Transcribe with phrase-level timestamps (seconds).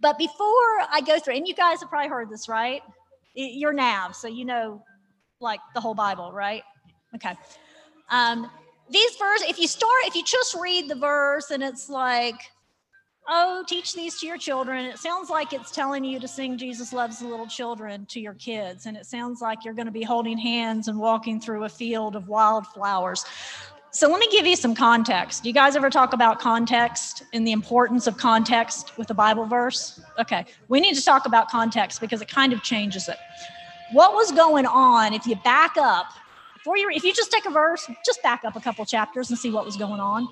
[0.00, 2.82] But before I go through, and you guys have probably heard this, right?
[3.34, 4.82] You're nav, so you know
[5.40, 6.62] like the whole Bible, right?
[7.14, 7.34] Okay.
[8.10, 8.50] Um,
[8.90, 12.40] these verses, if you start, if you just read the verse and it's like,
[13.28, 16.92] oh, teach these to your children, it sounds like it's telling you to sing Jesus
[16.92, 18.86] loves the little children to your kids.
[18.86, 22.16] And it sounds like you're going to be holding hands and walking through a field
[22.16, 23.24] of wildflowers.
[23.92, 25.42] So let me give you some context.
[25.42, 29.46] Do you guys ever talk about context and the importance of context with the Bible
[29.46, 30.00] verse?
[30.16, 33.16] Okay, we need to talk about context because it kind of changes it.
[33.92, 36.06] What was going on if you back up
[36.54, 39.38] before you if you just take a verse, just back up a couple chapters and
[39.38, 40.28] see what was going on.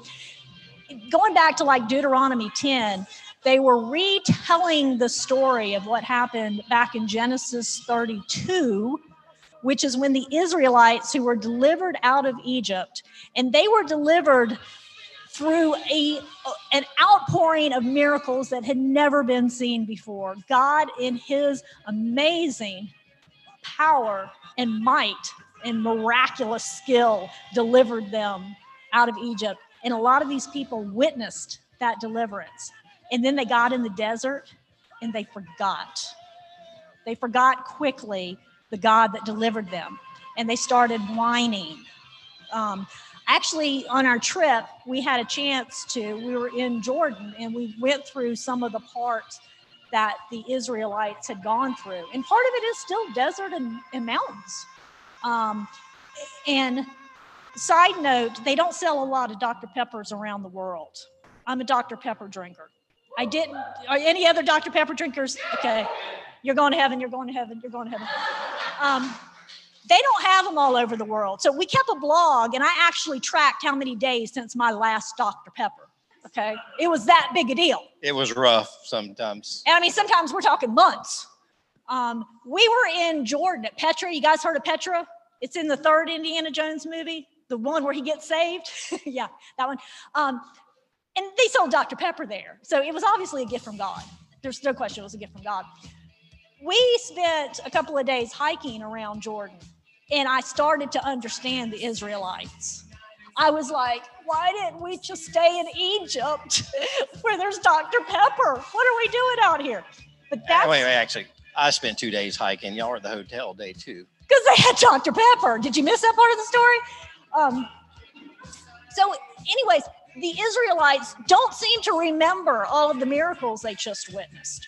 [1.11, 3.06] Going back to like Deuteronomy 10,
[3.43, 9.01] they were retelling the story of what happened back in Genesis 32
[9.62, 13.03] which is when the Israelites who were delivered out of Egypt,
[13.37, 14.59] and they were delivered
[15.29, 16.21] through a
[16.73, 20.34] an outpouring of miracles that had never been seen before.
[20.48, 22.89] God in his amazing
[23.62, 25.14] power and might
[25.64, 28.56] and miraculous skill delivered them
[28.92, 29.61] out of Egypt.
[29.84, 32.73] And a lot of these people witnessed that deliverance.
[33.12, 34.53] And then they got in the desert
[35.03, 36.01] and they forgot.
[37.06, 38.39] They forgot quickly
[38.70, 39.98] the God that delivered them.
[40.36, 41.78] And they started whining.
[42.52, 42.86] Um,
[43.27, 47.74] actually, on our trip, we had a chance to, we were in Jordan and we
[47.80, 49.41] went through some of the parts
[49.92, 52.05] that the Israelites had gone through.
[52.12, 54.66] And part of it is still desert and, and mountains.
[55.24, 55.66] Um,
[56.46, 56.86] and
[57.56, 59.66] side note, they don't sell a lot of Dr.
[59.74, 60.96] Peppers around the world.
[61.46, 61.96] I'm a Dr.
[61.96, 62.70] Pepper drinker.
[63.19, 63.56] I didn't,
[63.89, 64.70] are any other Dr.
[64.70, 65.36] Pepper drinkers?
[65.55, 65.86] Okay.
[66.42, 68.08] You're going to heaven, you're going to heaven, you're going to heaven.
[68.81, 69.14] Um,
[69.89, 71.41] they don't have them all over the world.
[71.41, 75.17] So we kept a blog and I actually tracked how many days since my last
[75.17, 75.50] Dr.
[75.50, 75.89] Pepper.
[76.27, 76.55] Okay.
[76.78, 77.83] It was that big a deal.
[78.03, 79.62] It was rough sometimes.
[79.67, 81.27] And I mean, sometimes we're talking months.
[81.89, 84.12] Um, we were in Jordan at Petra.
[84.12, 85.06] You guys heard of Petra?
[85.41, 88.68] It's in the third Indiana Jones movie, the one where he gets saved.
[89.07, 89.79] yeah, that one.
[90.14, 90.40] Um,
[91.17, 91.96] and they sold Dr.
[91.96, 92.58] Pepper there.
[92.63, 94.02] So it was obviously a gift from God.
[94.42, 95.64] There's no question it was a gift from God.
[96.63, 99.57] We spent a couple of days hiking around Jordan,
[100.11, 102.85] and I started to understand the Israelites.
[103.36, 106.64] I was like, why didn't we just stay in Egypt
[107.23, 107.98] where there's Dr.
[108.01, 108.61] Pepper?
[108.73, 109.85] What are we doing out here?
[110.30, 111.27] But that's wait, wait, actually,
[111.57, 112.75] I spent two days hiking.
[112.75, 114.07] Y'all were at the hotel day two.
[114.27, 115.13] Because they had Dr.
[115.13, 115.58] Pepper.
[115.58, 116.77] Did you miss that part of the story?
[117.39, 117.69] Um,
[118.90, 119.85] so, anyways,
[120.20, 124.67] the Israelites don't seem to remember all of the miracles they just witnessed.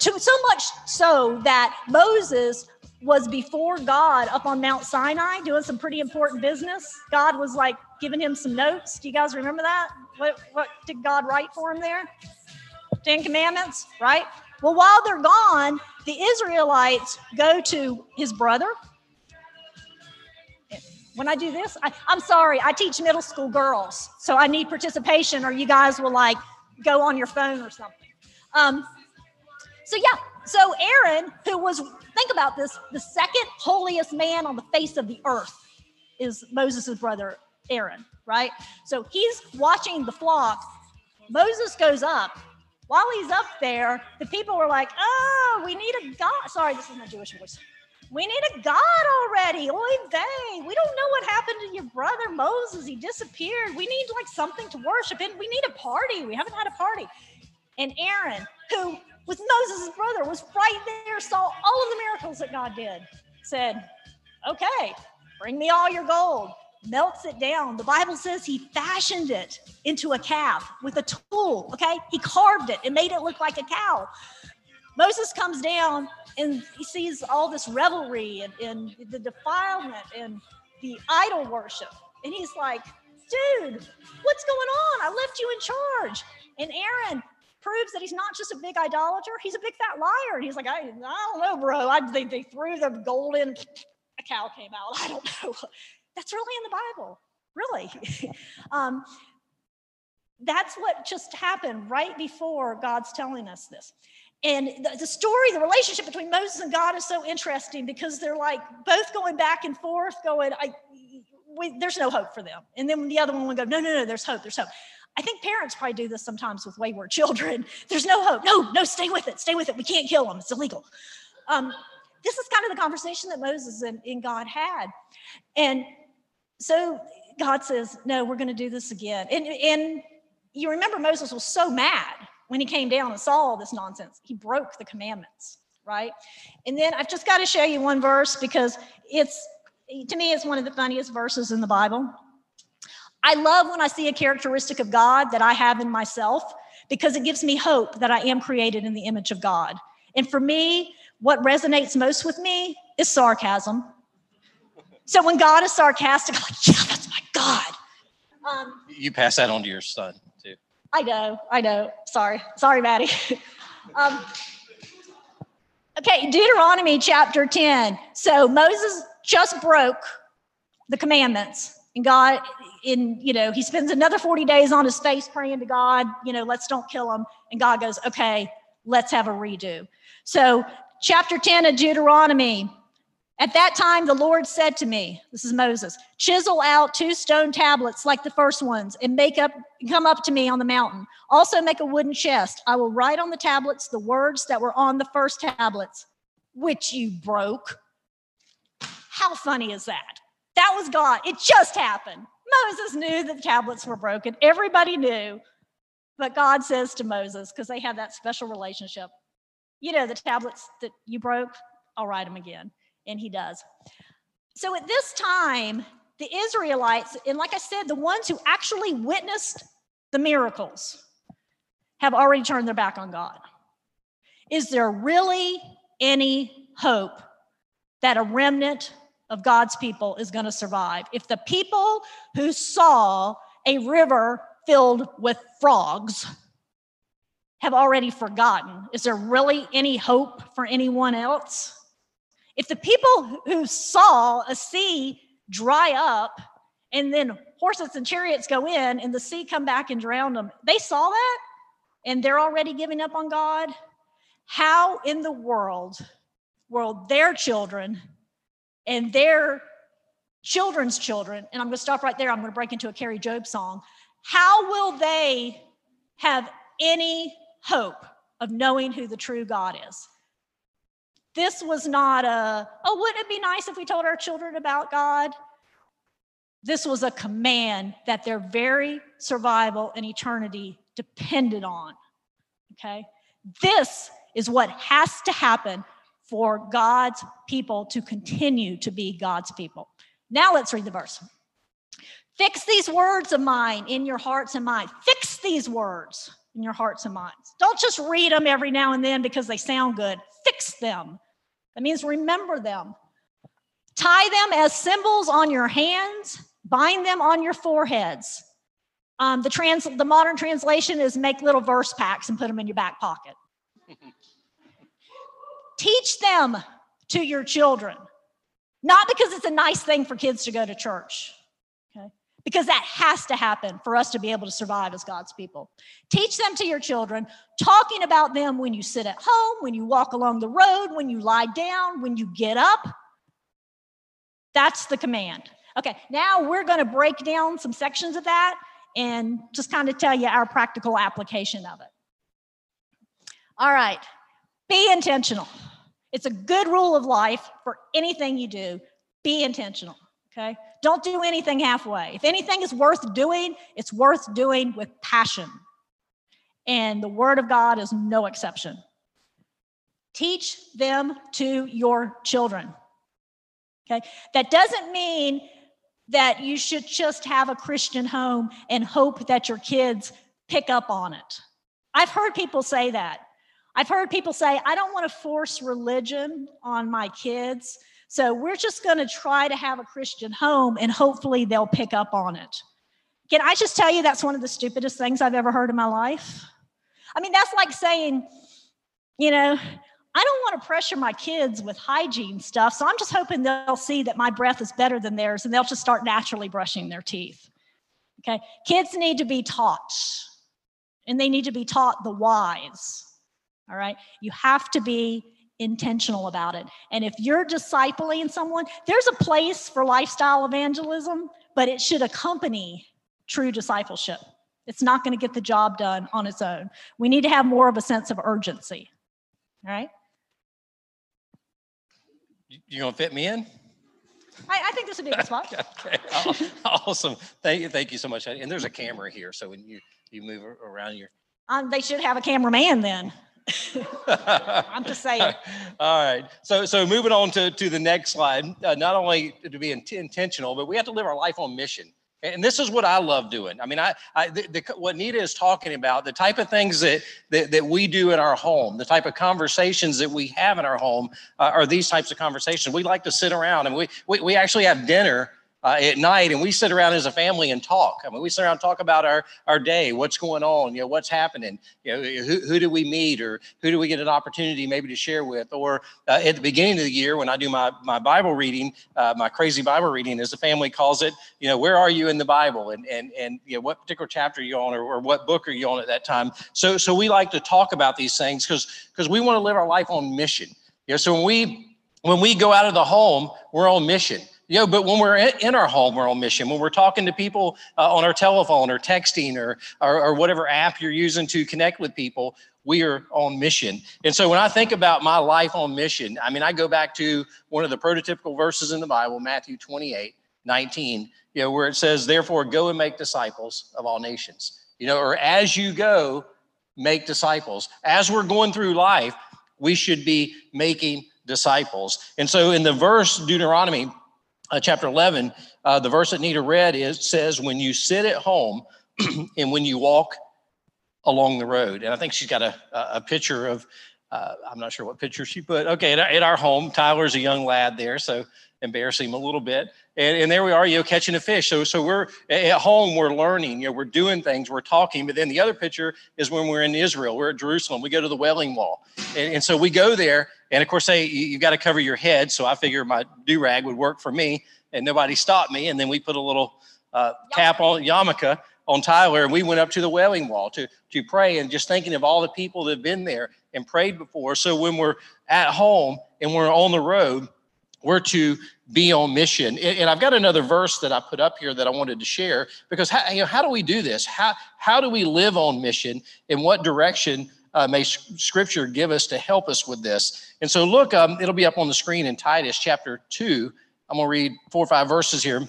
[0.00, 2.68] To so much so that Moses
[3.02, 6.98] was before God up on Mount Sinai doing some pretty important business.
[7.10, 8.98] God was like giving him some notes.
[8.98, 9.88] Do you guys remember that?
[10.16, 12.04] What, what did God write for him there?
[13.04, 14.24] Ten Commandments, right?
[14.62, 18.68] Well, while they're gone, the Israelites go to his brother.
[21.14, 24.68] When I do this, I, I'm sorry, I teach middle school girls, so I need
[24.68, 26.38] participation, or you guys will like
[26.84, 28.08] go on your phone or something.
[28.54, 28.86] Um,
[29.90, 34.64] so, yeah, so Aaron, who was, think about this, the second holiest man on the
[34.72, 35.54] face of the earth
[36.18, 37.36] is Moses' brother
[37.70, 38.50] Aaron, right?
[38.84, 40.62] So he's watching the flock.
[41.28, 42.38] Moses goes up
[42.90, 46.48] while he's up there, the people were like, oh, we need a God.
[46.48, 47.56] Sorry, this is my Jewish voice.
[48.10, 48.76] We need a God
[49.22, 49.70] already.
[49.70, 50.56] Oy vey.
[50.56, 52.84] We don't know what happened to your brother Moses.
[52.86, 53.76] He disappeared.
[53.76, 55.38] We need like something to worship in.
[55.38, 56.24] We need a party.
[56.24, 57.06] We haven't had a party.
[57.78, 62.52] And Aaron, who was Moses' brother, was right there, saw all of the miracles that
[62.52, 63.02] God did,
[63.42, 63.88] said,
[64.48, 64.94] okay,
[65.40, 66.50] bring me all your gold
[66.86, 67.76] melts it down.
[67.76, 71.98] The Bible says he fashioned it into a calf with a tool, okay?
[72.10, 74.08] He carved it and made it look like a cow.
[74.96, 80.40] Moses comes down and he sees all this revelry and, and the defilement and
[80.82, 81.92] the idol worship.
[82.24, 83.86] And he's like, dude,
[84.22, 85.00] what's going on?
[85.02, 86.22] I left you in charge.
[86.58, 87.22] And Aaron
[87.60, 90.36] proves that he's not just a big idolater, he's a big fat liar.
[90.36, 91.88] And he's like, I, I don't know, bro.
[91.88, 93.50] I, they, they threw the gold in,
[94.20, 95.00] a cow came out.
[95.00, 95.54] I don't know.
[96.16, 97.20] That's really in the Bible,
[97.54, 98.34] really.
[98.72, 99.04] um,
[100.42, 103.92] that's what just happened right before God's telling us this.
[104.42, 108.36] And the, the, story, the relationship between Moses and God is so interesting because they're
[108.36, 110.72] like both going back and forth, going, I,
[111.58, 112.62] we, there's no hope for them.
[112.76, 114.68] And then the other one would go, no, no, no, there's hope, there's hope.
[115.16, 117.64] I think parents probably do this sometimes with wayward children.
[117.88, 118.42] There's no hope.
[118.44, 119.76] No, no, stay with it, stay with it.
[119.76, 120.84] We can't kill them, it's illegal.
[121.48, 121.72] Um,
[122.22, 124.86] this is kind of the conversation that Moses and, and God had.
[125.56, 125.84] And
[126.58, 127.00] so
[127.38, 129.26] God says, No, we're going to do this again.
[129.30, 130.02] And, and
[130.52, 132.14] you remember Moses was so mad
[132.48, 134.20] when he came down and saw all this nonsense.
[134.22, 136.12] He broke the commandments, right?
[136.66, 138.76] And then I've just got to show you one verse because
[139.08, 139.46] it's,
[140.08, 142.12] to me, it's one of the funniest verses in the Bible.
[143.22, 146.42] I love when I see a characteristic of God that I have in myself
[146.88, 149.76] because it gives me hope that I am created in the image of God.
[150.16, 153.84] And for me, what resonates most with me is sarcasm.
[155.04, 157.64] So when God is sarcastic, I'm like, yeah, that's my God.
[158.48, 160.54] Um, you pass that on to your son too.
[160.92, 161.92] I know, I know.
[162.06, 163.10] Sorry, sorry, Maddie.
[163.94, 164.20] um,
[165.98, 167.98] okay, Deuteronomy chapter 10.
[168.14, 170.02] So Moses just broke
[170.88, 172.40] the commandments, and God,
[172.84, 176.32] in you know, he spends another 40 days on his face praying to God, you
[176.32, 177.24] know, let's don't kill him.
[177.50, 178.50] And God goes, okay,
[178.84, 179.86] let's have a redo.
[180.24, 180.64] So,
[181.00, 182.70] chapter 10 of Deuteronomy.
[183.38, 187.52] At that time, the Lord said to me, This is Moses, chisel out two stone
[187.52, 189.50] tablets like the first ones and make up,
[189.88, 191.06] come up to me on the mountain.
[191.30, 192.62] Also, make a wooden chest.
[192.66, 196.04] I will write on the tablets the words that were on the first tablets,
[196.54, 197.78] which you broke.
[199.08, 200.20] How funny is that?
[200.56, 201.20] That was God.
[201.24, 202.26] It just happened.
[202.64, 204.36] Moses knew that the tablets were broken.
[204.42, 205.40] Everybody knew.
[206.18, 209.08] But God says to Moses, because they have that special relationship,
[209.80, 211.54] you know, the tablets that you broke,
[211.96, 212.70] I'll write them again.
[213.06, 213.62] And he does.
[214.54, 215.84] So at this time,
[216.18, 219.64] the Israelites, and like I said, the ones who actually witnessed
[220.12, 221.02] the miracles,
[221.98, 223.38] have already turned their back on God.
[224.50, 225.60] Is there really
[226.00, 227.22] any hope
[228.02, 228.92] that a remnant
[229.30, 231.06] of God's people is going to survive?
[231.12, 232.02] If the people
[232.34, 233.34] who saw
[233.66, 236.26] a river filled with frogs
[237.60, 238.86] have already forgotten.
[238.92, 241.76] Is there really any hope for anyone else?
[242.56, 246.40] If the people who saw a sea dry up
[246.92, 250.50] and then horses and chariots go in and the sea come back and drown them,
[250.64, 251.38] they saw that
[252.06, 253.68] and they're already giving up on God.
[254.46, 255.98] How in the world
[256.70, 258.00] will their children
[258.86, 259.62] and their
[260.42, 262.92] children's children, and I'm going to stop right there, I'm going to break into a
[262.92, 263.82] Kari Jobe song.
[264.24, 265.60] How will they
[266.18, 268.04] have any hope
[268.40, 270.08] of knowing who the true God is.
[271.34, 274.90] This was not a, oh, wouldn't it be nice if we told our children about
[274.90, 275.30] God?
[276.62, 281.94] This was a command that their very survival and eternity depended on.
[282.72, 283.04] Okay?
[283.62, 285.84] This is what has to happen
[286.30, 289.88] for God's people to continue to be God's people.
[290.30, 291.22] Now let's read the verse.
[292.38, 294.92] Fix these words of mine in your hearts and minds.
[295.02, 297.54] Fix these words in your hearts and minds.
[297.58, 300.18] Don't just read them every now and then because they sound good.
[300.44, 301.18] Fix them.
[301.74, 302.94] That means remember them.
[303.96, 308.42] Tie them as symbols on your hands, bind them on your foreheads.
[309.18, 312.66] Um, the, trans- the modern translation is make little verse packs and put them in
[312.66, 313.34] your back pocket.
[315.80, 316.58] Teach them
[317.08, 317.96] to your children,
[318.82, 321.32] not because it's a nice thing for kids to go to church,
[321.96, 322.08] okay?
[322.44, 325.70] because that has to happen for us to be able to survive as God's people.
[326.10, 327.26] Teach them to your children,
[327.58, 331.08] talking about them when you sit at home, when you walk along the road, when
[331.08, 332.86] you lie down, when you get up.
[334.52, 335.44] That's the command.
[335.78, 338.56] Okay, now we're going to break down some sections of that
[338.98, 341.86] and just kind of tell you our practical application of it.
[343.56, 344.04] All right,
[344.68, 345.48] be intentional.
[346.12, 348.80] It's a good rule of life for anything you do.
[349.22, 349.96] Be intentional,
[350.32, 350.56] okay?
[350.82, 352.12] Don't do anything halfway.
[352.14, 355.48] If anything is worth doing, it's worth doing with passion.
[356.66, 358.78] And the Word of God is no exception.
[360.14, 362.72] Teach them to your children.
[363.90, 364.06] Okay?
[364.34, 365.40] That doesn't mean
[366.08, 370.12] that you should just have a Christian home and hope that your kids
[370.48, 371.40] pick up on it.
[371.94, 373.20] I've heard people say that.
[373.76, 377.78] I've heard people say, I don't want to force religion on my kids
[378.10, 381.94] so we're just going to try to have a Christian home and hopefully they'll pick
[381.94, 382.56] up on it.
[383.30, 385.76] Can I just tell you that's one of the stupidest things I've ever heard in
[385.76, 386.42] my life?
[387.14, 388.26] I mean, that's like saying,
[389.16, 392.72] you know, I don't want to pressure my kids with hygiene stuff.
[392.72, 395.62] So I'm just hoping they'll see that my breath is better than theirs and they'll
[395.62, 397.48] just start naturally brushing their teeth.
[398.26, 398.40] Okay.
[398.66, 399.92] Kids need to be taught
[401.06, 403.04] and they need to be taught the whys.
[403.70, 403.96] All right.
[404.20, 405.24] You have to be
[405.58, 406.66] intentional about it.
[406.90, 412.86] And if you're discipling someone, there's a place for lifestyle evangelism, but it should accompany
[413.28, 414.18] true discipleship.
[414.66, 416.70] It's not going to get the job done on its own.
[416.98, 418.90] We need to have more of a sense of urgency.
[419.66, 419.90] All right?
[422.68, 423.46] You gonna fit me in?
[424.48, 425.52] I, I think this would be a good spot.
[425.86, 427.14] okay, awesome.
[427.42, 428.26] Thank you, thank you so much.
[428.26, 429.78] And there's a camera here, so when you
[430.10, 431.08] you move around, your
[431.48, 433.12] Um, they should have a cameraman then.
[434.06, 435.34] I'm just saying.
[435.80, 436.24] All right.
[436.42, 439.84] So, so moving on to, to the next slide, uh, not only to be in-
[439.90, 441.92] intentional, but we have to live our life on mission.
[442.22, 443.58] And this is what I love doing.
[443.62, 446.80] I mean, I, I the, the, what Nita is talking about, the type of things
[446.80, 450.58] that, that, that we do in our home, the type of conversations that we have
[450.58, 452.74] in our home uh, are these types of conversations.
[452.74, 455.30] We like to sit around and we, we, we actually have dinner
[455.62, 457.98] uh, at night and we sit around as a family and talk.
[458.06, 460.80] I mean, we sit around and talk about our, our day, what's going on, you
[460.80, 464.00] know, what's happening, you know, who, who do we meet or who do we get
[464.00, 465.52] an opportunity maybe to share with?
[465.52, 468.72] Or uh, at the beginning of the year, when I do my, my Bible reading,
[468.96, 472.08] uh, my crazy Bible reading, as the family calls it, you know, where are you
[472.08, 472.70] in the Bible?
[472.70, 475.46] And, and, and you know, what particular chapter are you on or, or what book
[475.46, 476.30] are you on at that time?
[476.52, 479.56] So, so we like to talk about these things because because we want to live
[479.56, 480.48] our life on mission.
[480.86, 484.20] You know, so when we when we go out of the home, we're on mission.
[484.50, 486.48] You know, but when we're in our home, we're on mission.
[486.48, 490.48] When we're talking to people uh, on our telephone or texting or, or, or whatever
[490.48, 493.80] app you're using to connect with people, we are on mission.
[494.02, 496.96] And so when I think about my life on mission, I mean, I go back
[496.96, 501.68] to one of the prototypical verses in the Bible, Matthew 28, 19, you know, where
[501.68, 504.64] it says, therefore go and make disciples of all nations.
[504.80, 506.24] You know, or as you go,
[506.76, 507.68] make disciples.
[507.84, 509.14] As we're going through life,
[509.60, 512.12] we should be making disciples.
[512.18, 513.92] And so in the verse Deuteronomy
[514.50, 515.32] uh, chapter 11,
[515.64, 518.62] uh, the verse that Nita read is says, When you sit at home
[519.36, 520.14] and when you walk
[521.04, 521.82] along the road.
[521.82, 523.66] And I think she's got a, a picture of,
[524.10, 525.66] uh, I'm not sure what picture she put.
[525.66, 528.24] Okay, at our, our, home, Tyler's a young lad there, so
[528.60, 529.68] embarrass him a little bit.
[530.00, 531.48] And, and there we are, you know, catching a fish.
[531.48, 535.06] So, so we're at home, we're learning, you know, we're doing things, we're talking.
[535.06, 538.00] But then the other picture is when we're in Israel, we're at Jerusalem, we go
[538.00, 538.82] to the Wailing Wall.
[539.14, 541.80] And, and so we go there and of course, they you, you got to cover
[541.80, 542.32] your head.
[542.32, 545.68] So I figure my do rag would work for me, and nobody stopped me.
[545.68, 546.54] And then we put a little
[546.92, 550.68] uh, cap on yarmulke on Tyler, and we went up to the Wailing Wall to
[550.90, 553.98] to pray, and just thinking of all the people that have been there and prayed
[553.98, 554.34] before.
[554.34, 554.96] So when we're
[555.28, 557.28] at home and we're on the road,
[557.82, 558.36] we're to
[558.72, 559.58] be on mission.
[559.58, 562.48] And I've got another verse that I put up here that I wanted to share
[562.68, 564.06] because how, you know, how do we do this?
[564.06, 566.02] How, how do we live on mission?
[566.28, 570.34] In what direction uh, may scripture give us to help us with this.
[570.40, 573.52] And so, look, um, it'll be up on the screen in Titus chapter 2.
[573.88, 575.46] I'm going to read four or five verses here,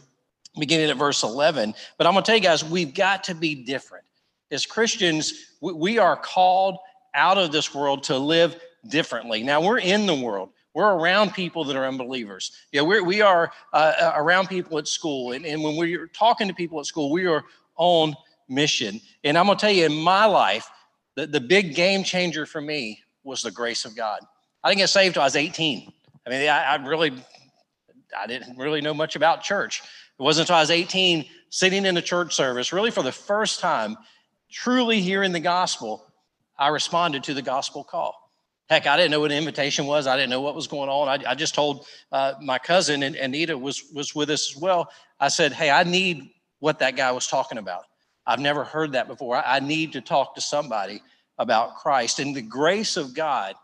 [0.57, 1.75] beginning at verse 11.
[1.97, 4.05] But I'm going to tell you guys, we've got to be different.
[4.49, 6.77] As Christians, we are called
[7.13, 9.43] out of this world to live differently.
[9.43, 10.49] Now, we're in the world.
[10.73, 12.51] We're around people that are unbelievers.
[12.71, 15.33] Yeah, we're, we are uh, uh, around people at school.
[15.33, 17.43] And, and when we're talking to people at school, we are
[17.75, 18.15] on
[18.47, 19.01] mission.
[19.23, 20.69] And I'm going to tell you, in my life,
[21.15, 24.21] the, the big game changer for me was the grace of God.
[24.63, 25.91] I didn't get saved till I was 18.
[26.25, 27.11] I mean, I, I really,
[28.17, 29.81] I didn't really know much about church.
[29.81, 33.59] It wasn't until I was 18, sitting in a church service, really for the first
[33.59, 33.97] time,
[34.49, 36.05] truly hearing the gospel,
[36.57, 38.20] I responded to the gospel call.
[38.71, 40.07] Heck, I didn't know what an invitation was.
[40.07, 41.09] I didn't know what was going on.
[41.09, 44.89] I, I just told uh, my cousin, and Anita was was with us as well.
[45.19, 47.83] I said, "Hey, I need what that guy was talking about."
[48.25, 49.35] I've never heard that before.
[49.35, 51.03] I need to talk to somebody
[51.37, 52.19] about Christ.
[52.19, 53.55] And the grace of God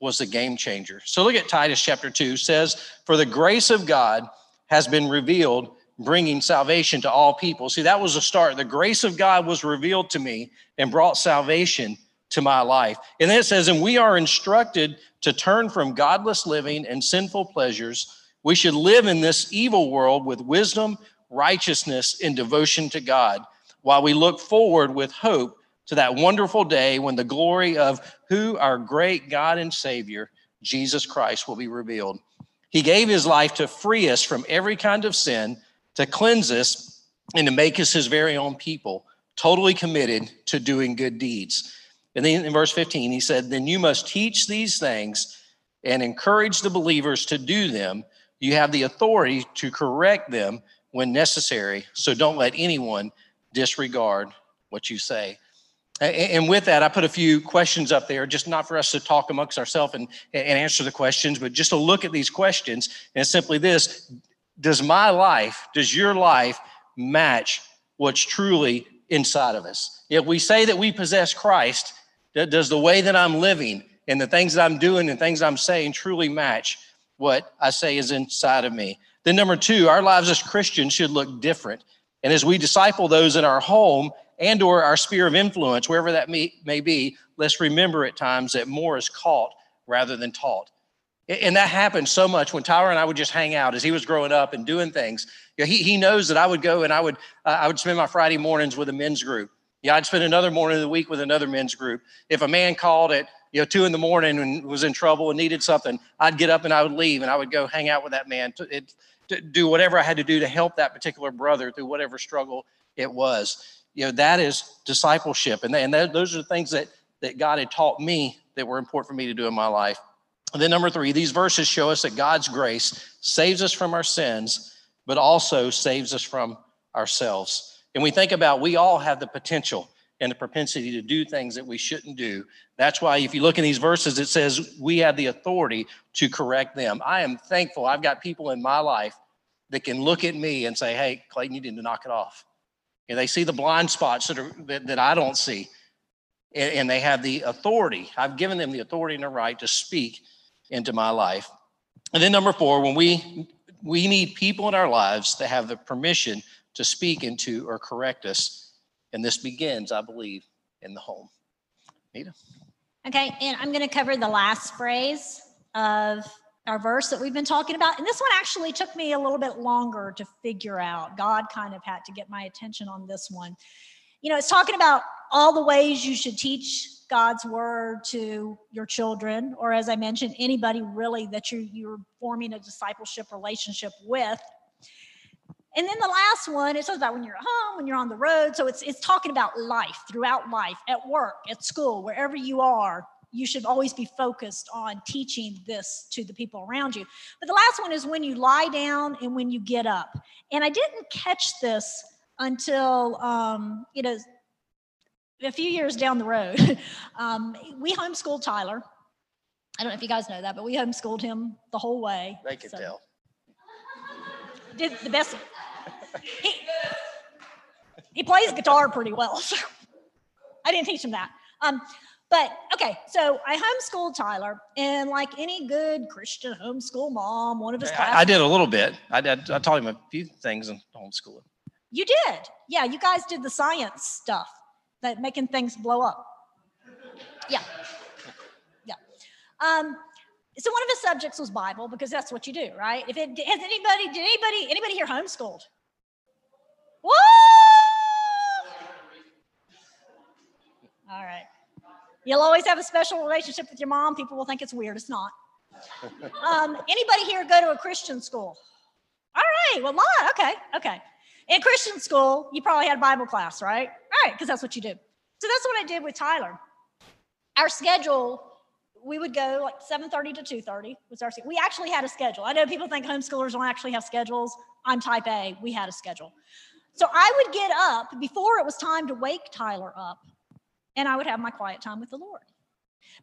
[0.00, 1.02] was the game changer.
[1.04, 4.26] So look at Titus chapter 2 says, For the grace of God
[4.68, 7.68] has been revealed, bringing salvation to all people.
[7.68, 8.56] See, that was the start.
[8.56, 11.98] The grace of God was revealed to me and brought salvation
[12.36, 12.98] to my life.
[13.18, 17.46] And then it says, And we are instructed to turn from godless living and sinful
[17.46, 18.14] pleasures.
[18.42, 20.98] We should live in this evil world with wisdom,
[21.30, 23.40] righteousness, and devotion to God
[23.80, 28.58] while we look forward with hope to that wonderful day when the glory of who
[28.58, 32.18] our great God and Savior, Jesus Christ, will be revealed.
[32.68, 35.56] He gave his life to free us from every kind of sin,
[35.94, 37.02] to cleanse us,
[37.34, 41.72] and to make us his very own people, totally committed to doing good deeds.
[42.16, 45.38] And then in verse 15, he said, Then you must teach these things
[45.84, 48.04] and encourage the believers to do them.
[48.40, 51.84] You have the authority to correct them when necessary.
[51.92, 53.12] So don't let anyone
[53.52, 54.30] disregard
[54.70, 55.38] what you say.
[56.00, 59.00] And with that, I put a few questions up there, just not for us to
[59.00, 62.90] talk amongst ourselves and, and answer the questions, but just to look at these questions.
[63.14, 64.12] And simply this
[64.60, 66.58] Does my life, does your life
[66.96, 67.62] match
[67.98, 70.04] what's truly inside of us?
[70.10, 71.94] If we say that we possess Christ,
[72.44, 75.56] does the way that I'm living and the things that I'm doing and things I'm
[75.56, 76.78] saying truly match
[77.16, 78.98] what I say is inside of me?
[79.24, 81.82] Then, number two, our lives as Christians should look different
[82.22, 86.12] and as we disciple those in our home and or our sphere of influence, wherever
[86.12, 89.52] that may, may be, let's remember at times that more is caught
[89.86, 90.70] rather than taught.
[91.28, 93.90] And that happened so much when Tyler and I would just hang out as he
[93.90, 95.26] was growing up and doing things.
[95.56, 98.06] He, he knows that I would go and I would uh, I would spend my
[98.06, 99.50] Friday mornings with a men's group.
[99.82, 102.02] Yeah, I'd spend another morning of the week with another men's group.
[102.28, 105.30] If a man called at you know two in the morning and was in trouble
[105.30, 107.88] and needed something, I'd get up and I would leave and I would go hang
[107.88, 108.94] out with that man to, it,
[109.28, 112.66] to do whatever I had to do to help that particular brother through whatever struggle
[112.96, 113.82] it was.
[113.94, 116.88] You know, that is discipleship, and, and that, those are the things that
[117.20, 119.98] that God had taught me that were important for me to do in my life.
[120.52, 124.02] And then number three, these verses show us that God's grace saves us from our
[124.02, 126.56] sins, but also saves us from
[126.94, 127.75] ourselves.
[127.96, 129.88] And we think about we all have the potential
[130.20, 132.44] and the propensity to do things that we shouldn't do.
[132.76, 136.28] That's why if you look in these verses, it says we have the authority to
[136.28, 137.00] correct them.
[137.02, 139.16] I am thankful I've got people in my life
[139.70, 142.44] that can look at me and say, hey, Clayton, you need to knock it off.
[143.08, 145.66] And they see the blind spots that, are, that, that I don't see.
[146.54, 148.10] And, and they have the authority.
[148.14, 150.20] I've given them the authority and the right to speak
[150.68, 151.48] into my life.
[152.12, 153.48] And then number four, when we
[153.82, 156.42] we need people in our lives that have the permission
[156.76, 158.72] to speak into or correct us.
[159.12, 160.44] And this begins, I believe,
[160.82, 161.28] in the home.
[162.14, 162.32] Nita?
[163.06, 165.40] Okay, and I'm going to cover the last phrase
[165.74, 166.24] of
[166.66, 167.98] our verse that we've been talking about.
[167.98, 171.16] And this one actually took me a little bit longer to figure out.
[171.16, 173.56] God kind of had to get my attention on this one.
[174.20, 178.86] You know, it's talking about all the ways you should teach God's word to your
[178.86, 184.40] children, or as I mentioned, anybody really that you, you're forming a discipleship relationship with.
[185.76, 188.08] And then the last one, it says about when you're at home, when you're on
[188.08, 188.56] the road.
[188.56, 193.06] So it's it's talking about life throughout life, at work, at school, wherever you are.
[193.30, 197.04] You should always be focused on teaching this to the people around you.
[197.40, 200.08] But the last one is when you lie down and when you get up.
[200.52, 202.02] And I didn't catch this
[202.38, 204.16] until um, you know
[205.42, 206.78] a few years down the road.
[207.18, 208.82] um, we homeschooled Tyler.
[209.78, 212.38] I don't know if you guys know that, but we homeschooled him the whole way.
[212.46, 212.78] They can so.
[212.78, 213.00] tell.
[214.76, 215.36] Did the best.
[216.22, 216.52] He,
[218.12, 219.40] he plays guitar pretty well.
[219.50, 219.56] So
[220.64, 221.30] I didn't teach him that.
[221.62, 221.80] Um,
[222.28, 227.80] but okay, so I homeschooled Tyler, and like any good Christian homeschool mom, one of
[227.80, 228.94] his I, I did a little bit.
[229.12, 229.48] I did.
[229.48, 231.44] I taught him a few things in homeschooling.
[231.92, 232.84] You did, yeah.
[232.84, 234.48] You guys did the science stuff,
[235.02, 236.26] that making things blow up.
[237.48, 237.60] Yeah,
[238.84, 238.94] yeah.
[239.60, 239.96] Um,
[240.58, 243.04] so one of his subjects was Bible because that's what you do, right?
[243.06, 245.60] If it has anybody, did anybody, anybody here homeschooled?
[247.06, 247.12] Woo!
[251.08, 251.44] All right.
[252.24, 254.16] You'll always have a special relationship with your mom.
[254.16, 254.96] People will think it's weird.
[254.96, 255.30] It's not.
[256.46, 258.56] Um, anybody here go to a Christian school?
[259.34, 259.42] All
[259.74, 259.82] right.
[259.82, 260.30] Well, lot.
[260.30, 260.54] Okay.
[260.76, 261.02] Okay.
[261.48, 263.88] In Christian school, you probably had Bible class, right?
[263.88, 264.94] All right, because that's what you do.
[265.38, 266.58] So that's what I did with Tyler.
[267.56, 268.42] Our schedule,
[269.04, 272.44] we would go like 7:30 to 2:30 was our we actually had a schedule.
[272.44, 274.56] I know people think homeschoolers don't actually have schedules.
[274.84, 275.56] I'm type A.
[275.62, 276.32] We had a schedule.
[276.96, 280.18] So I would get up before it was time to wake Tyler up,
[280.96, 282.40] and I would have my quiet time with the Lord.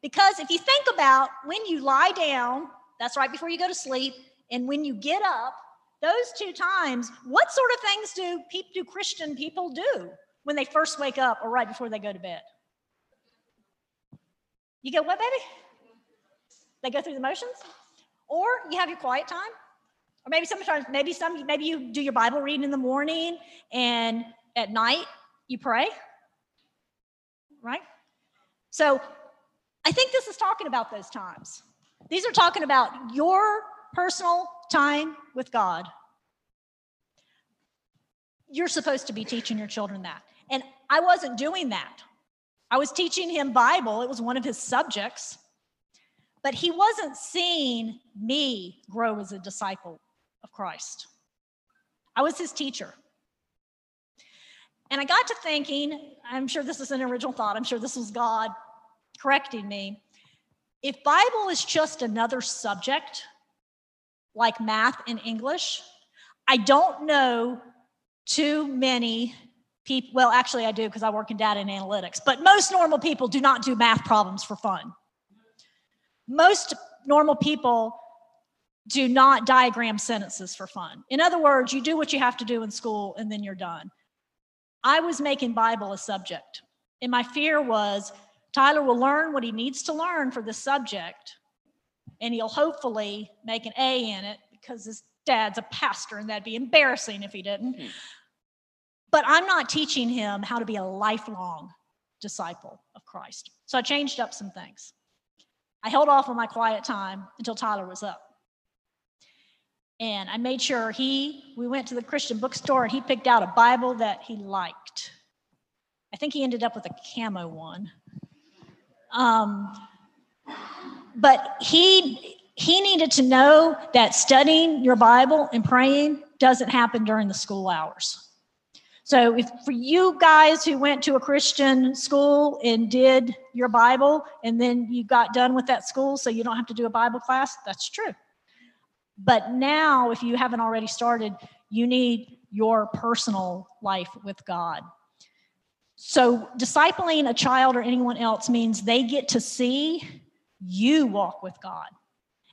[0.02, 2.68] Because if you think about when you lie down,
[3.00, 4.14] that's right before you go to sleep,
[4.52, 5.56] and when you get up,
[6.02, 10.12] those two times, what sort of things do people, do Christian people do
[10.44, 12.42] when they first wake up or right before they go to bed?
[14.84, 15.44] You go, what, baby?
[16.84, 17.56] They go through the motions?
[18.28, 19.40] Or you have your quiet time?
[20.26, 23.38] Or maybe sometimes, maybe some, maybe you do your Bible reading in the morning
[23.74, 24.24] and
[24.56, 25.06] at night
[25.48, 25.88] you pray,
[27.62, 27.82] right?
[28.70, 29.02] So
[29.86, 31.62] I think this is talking about those times.
[32.10, 33.62] These are talking about your
[33.94, 35.88] personal time with God.
[38.50, 40.22] You're supposed to be teaching your children that.
[40.50, 42.02] And I wasn't doing that.
[42.72, 45.38] I was teaching him Bible, it was one of his subjects.
[46.44, 50.00] But he wasn't seeing me grow as a disciple
[50.44, 51.08] of Christ.
[52.16, 52.94] I was his teacher.
[54.92, 57.96] And I got to thinking, I'm sure this is an original thought, I'm sure this
[57.96, 58.52] was God
[59.20, 60.04] correcting me.
[60.84, 63.24] If Bible is just another subject,
[64.36, 65.82] like math and English,
[66.48, 67.62] I don't know
[68.26, 69.34] too many
[69.86, 70.12] people.
[70.14, 73.28] Well, actually, I do because I work in data and analytics, but most normal people
[73.28, 74.94] do not do math problems for fun.
[76.28, 76.74] Most
[77.06, 78.00] normal people
[78.88, 81.04] do not diagram sentences for fun.
[81.10, 83.56] In other words, you do what you have to do in school and then you're
[83.56, 83.90] done.
[84.84, 86.62] I was making Bible a subject,
[87.02, 88.12] and my fear was
[88.54, 91.38] Tyler will learn what he needs to learn for the subject
[92.22, 96.44] and he'll hopefully make an A in it because his dad's a pastor and that'd
[96.44, 97.78] be embarrassing if he didn't.
[97.78, 97.88] Mm-hmm.
[99.12, 101.70] But I'm not teaching him how to be a lifelong
[102.22, 103.52] disciple of Christ.
[103.66, 104.94] So I changed up some things.
[105.84, 108.23] I held off on my quiet time until Tyler was up.
[110.00, 113.44] And I made sure he, we went to the Christian bookstore and he picked out
[113.44, 115.12] a Bible that he liked.
[116.14, 117.92] I think he ended up with a camo one.
[119.14, 119.72] Um,
[121.16, 127.28] but he he needed to know that studying your Bible and praying doesn't happen during
[127.28, 128.30] the school hours.
[129.06, 134.24] So, if for you guys who went to a Christian school and did your Bible
[134.44, 136.90] and then you got done with that school so you don't have to do a
[136.90, 138.14] Bible class, that's true.
[139.18, 141.34] But now, if you haven't already started,
[141.70, 144.82] you need your personal life with God.
[145.96, 150.22] So, discipling a child or anyone else means they get to see
[150.60, 151.88] you walk with God.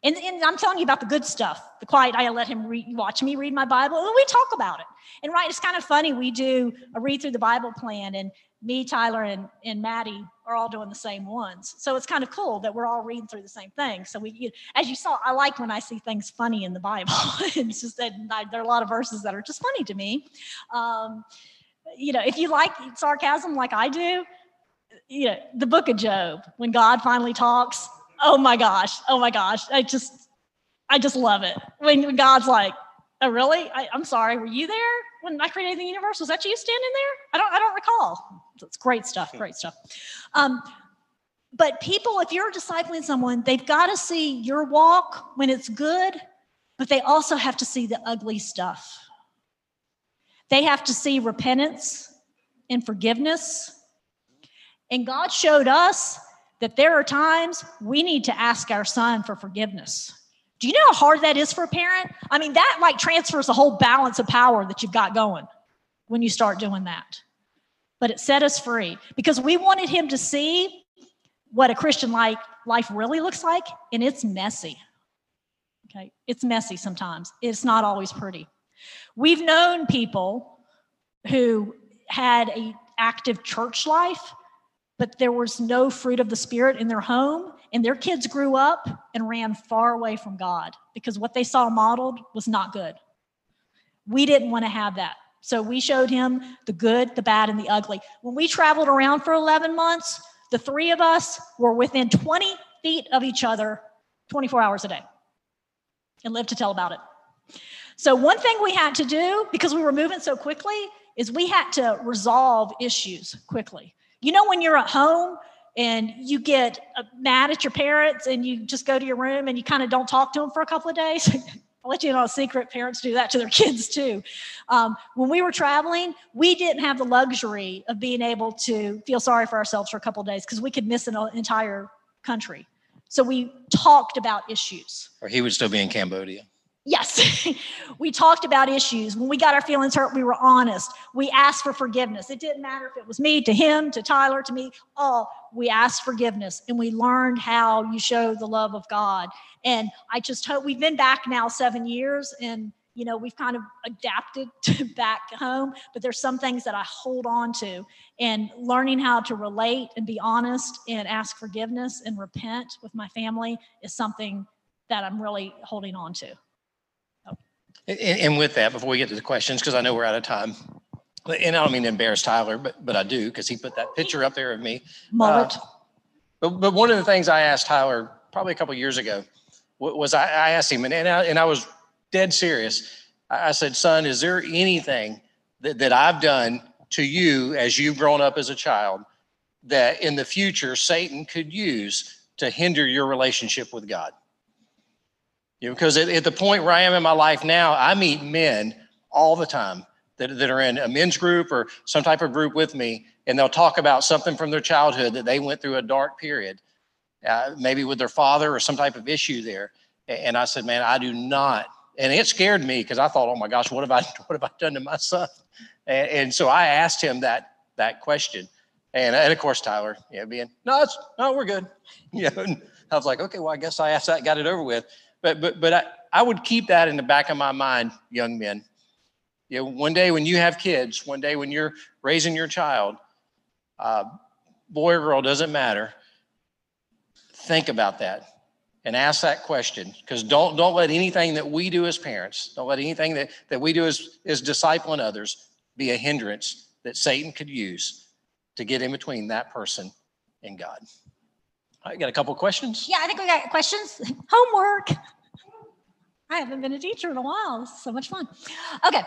[0.03, 1.62] And, and, I'm telling you about the good stuff.
[1.81, 4.81] The quiet, I let him read, watch me read my Bible, and we talk about
[4.81, 4.87] it.
[5.23, 6.12] And right, it's kind of funny.
[6.12, 8.31] We do a read through the Bible plan, and
[8.62, 11.75] me, Tyler, and, and Maddie are all doing the same ones.
[11.79, 14.05] So it's kind of cool that we're all reading through the same thing.
[14.05, 16.81] So we, you, as you saw, I like when I see things funny in the
[16.81, 17.12] Bible.
[17.40, 19.94] it's just that I, there are a lot of verses that are just funny to
[19.94, 20.27] me.
[20.75, 21.25] Um,
[21.96, 24.25] you know, if you like sarcasm like I do,
[25.09, 27.88] you know, the book of Job, when God finally talks,
[28.23, 30.12] oh my gosh, oh my gosh, I just,
[30.90, 31.57] I just love it.
[31.79, 32.75] When, when God's like,
[33.20, 33.70] oh really?
[33.74, 34.76] I, I'm sorry, were you there
[35.22, 36.20] when I created the universe?
[36.20, 37.12] Was that you standing there?
[37.35, 38.44] I don't, I don't recall.
[38.62, 39.74] It's great stuff, great stuff.
[40.35, 40.62] Um,
[41.52, 46.14] but people, if you're discipling someone, they've got to see your walk when it's good,
[46.78, 48.98] but they also have to see the ugly stuff.
[50.48, 52.12] They have to see repentance
[52.68, 53.72] and forgiveness.
[54.90, 56.18] And God showed us
[56.61, 60.12] that there are times we need to ask our son for forgiveness.
[60.61, 62.12] Do you know how hard that is for a parent?
[62.31, 65.46] I mean, that like transfers the whole balance of power that you've got going
[66.07, 67.23] when you start doing that.
[67.99, 70.85] But it set us free because we wanted him to see
[71.53, 74.79] what a Christian like life really looks like, and it's messy.
[75.87, 77.33] Okay, it's messy sometimes.
[77.42, 78.46] It's not always pretty.
[79.16, 80.59] We've known people
[81.29, 81.75] who
[82.09, 84.35] had a active church life
[85.01, 87.55] but there was no fruit of the Spirit in their home.
[87.72, 91.68] And their kids grew up and ran far away from God because what they saw
[91.68, 92.94] modeled was not good.
[94.09, 95.14] We didn't want to have that.
[95.40, 98.00] So we showed him the good, the bad, and the ugly.
[98.22, 103.06] When we traveled around for 11 months, the three of us were within 20 feet
[103.12, 103.80] of each other
[104.30, 105.00] 24 hours a day
[106.24, 106.98] and lived to tell about it.
[107.96, 110.76] So, one thing we had to do because we were moving so quickly
[111.16, 113.94] is we had to resolve issues quickly.
[114.20, 115.37] You know, when you're at home
[115.80, 119.48] and you get uh, mad at your parents and you just go to your room
[119.48, 121.26] and you kind of don't talk to them for a couple of days.
[121.84, 122.68] I'll let you know a secret.
[122.68, 124.22] Parents do that to their kids too.
[124.68, 129.20] Um, when we were traveling, we didn't have the luxury of being able to feel
[129.20, 131.88] sorry for ourselves for a couple of days because we could miss an entire
[132.22, 132.66] country.
[133.08, 135.08] So we talked about issues.
[135.22, 136.42] Or he would still be in Cambodia.
[136.86, 137.46] Yes,
[137.98, 139.16] we talked about issues.
[139.16, 140.90] When we got our feelings hurt, we were honest.
[141.14, 142.30] We asked for forgiveness.
[142.30, 145.30] It didn't matter if it was me, to him, to Tyler, to me, all.
[145.54, 149.28] We asked forgiveness and we learned how you show the love of God.
[149.64, 153.56] And I just hope we've been back now seven years and you know we've kind
[153.56, 157.86] of adapted to back home but there's some things that i hold on to
[158.18, 163.06] and learning how to relate and be honest and ask forgiveness and repent with my
[163.08, 164.44] family is something
[164.88, 166.36] that i'm really holding on to
[167.98, 170.14] and, and with that, before we get to the questions, because I know we're out
[170.14, 170.55] of time,
[171.26, 173.94] and I don't mean to embarrass Tyler, but but I do because he put that
[173.96, 174.83] picture up there of me.
[175.12, 175.57] Mullet.
[175.57, 175.61] Uh,
[176.40, 179.24] but but one of the things I asked Tyler probably a couple years ago
[179.79, 181.66] was I, I asked him, and and I, and I was
[182.11, 183.07] dead serious.
[183.31, 185.20] I said, son, is there anything
[185.61, 189.03] that, that I've done to you as you've grown up as a child
[189.62, 194.12] that in the future Satan could use to hinder your relationship with God?
[195.61, 197.94] You know, because at, at, the point where I am in my life now, I
[197.94, 198.75] meet men
[199.11, 199.85] all the time
[200.16, 203.38] that, that are in a men's group or some type of group with me, and
[203.38, 206.61] they'll talk about something from their childhood that they went through a dark period,
[207.27, 209.70] uh, maybe with their father or some type of issue there.
[210.09, 211.66] And I said, man, I do not.
[211.99, 214.42] And it scared me because I thought, oh my gosh, what have I what have
[214.42, 215.29] I done to my son?
[215.87, 218.49] And, and so I asked him that that question.
[218.94, 220.85] And, and of course, Tyler, yeah, being, no,
[221.18, 221.66] no, we're good.
[222.12, 222.57] You know,
[222.90, 224.85] I was like, okay, well, I guess I asked that, got it over with
[225.22, 228.38] but but but I, I would keep that in the back of my mind, young
[228.38, 228.64] men.
[229.48, 232.96] You know, one day when you have kids, one day when you're raising your child,
[233.78, 234.04] uh,
[234.68, 235.92] boy or girl doesn't matter.
[237.33, 238.30] Think about that
[238.85, 242.66] and ask that question because don't don't let anything that we do as parents, don't
[242.66, 247.33] let anything that, that we do as, as discipling others be a hindrance that Satan
[247.33, 248.06] could use
[248.56, 249.90] to get in between that person
[250.42, 250.78] and God.
[251.84, 252.86] I got a couple questions.
[252.88, 254.00] Yeah, I think we got questions.
[254.30, 254.90] Homework.
[256.30, 257.60] I haven't been a teacher in a while.
[257.60, 258.28] This is so much fun.
[258.86, 259.02] Okay.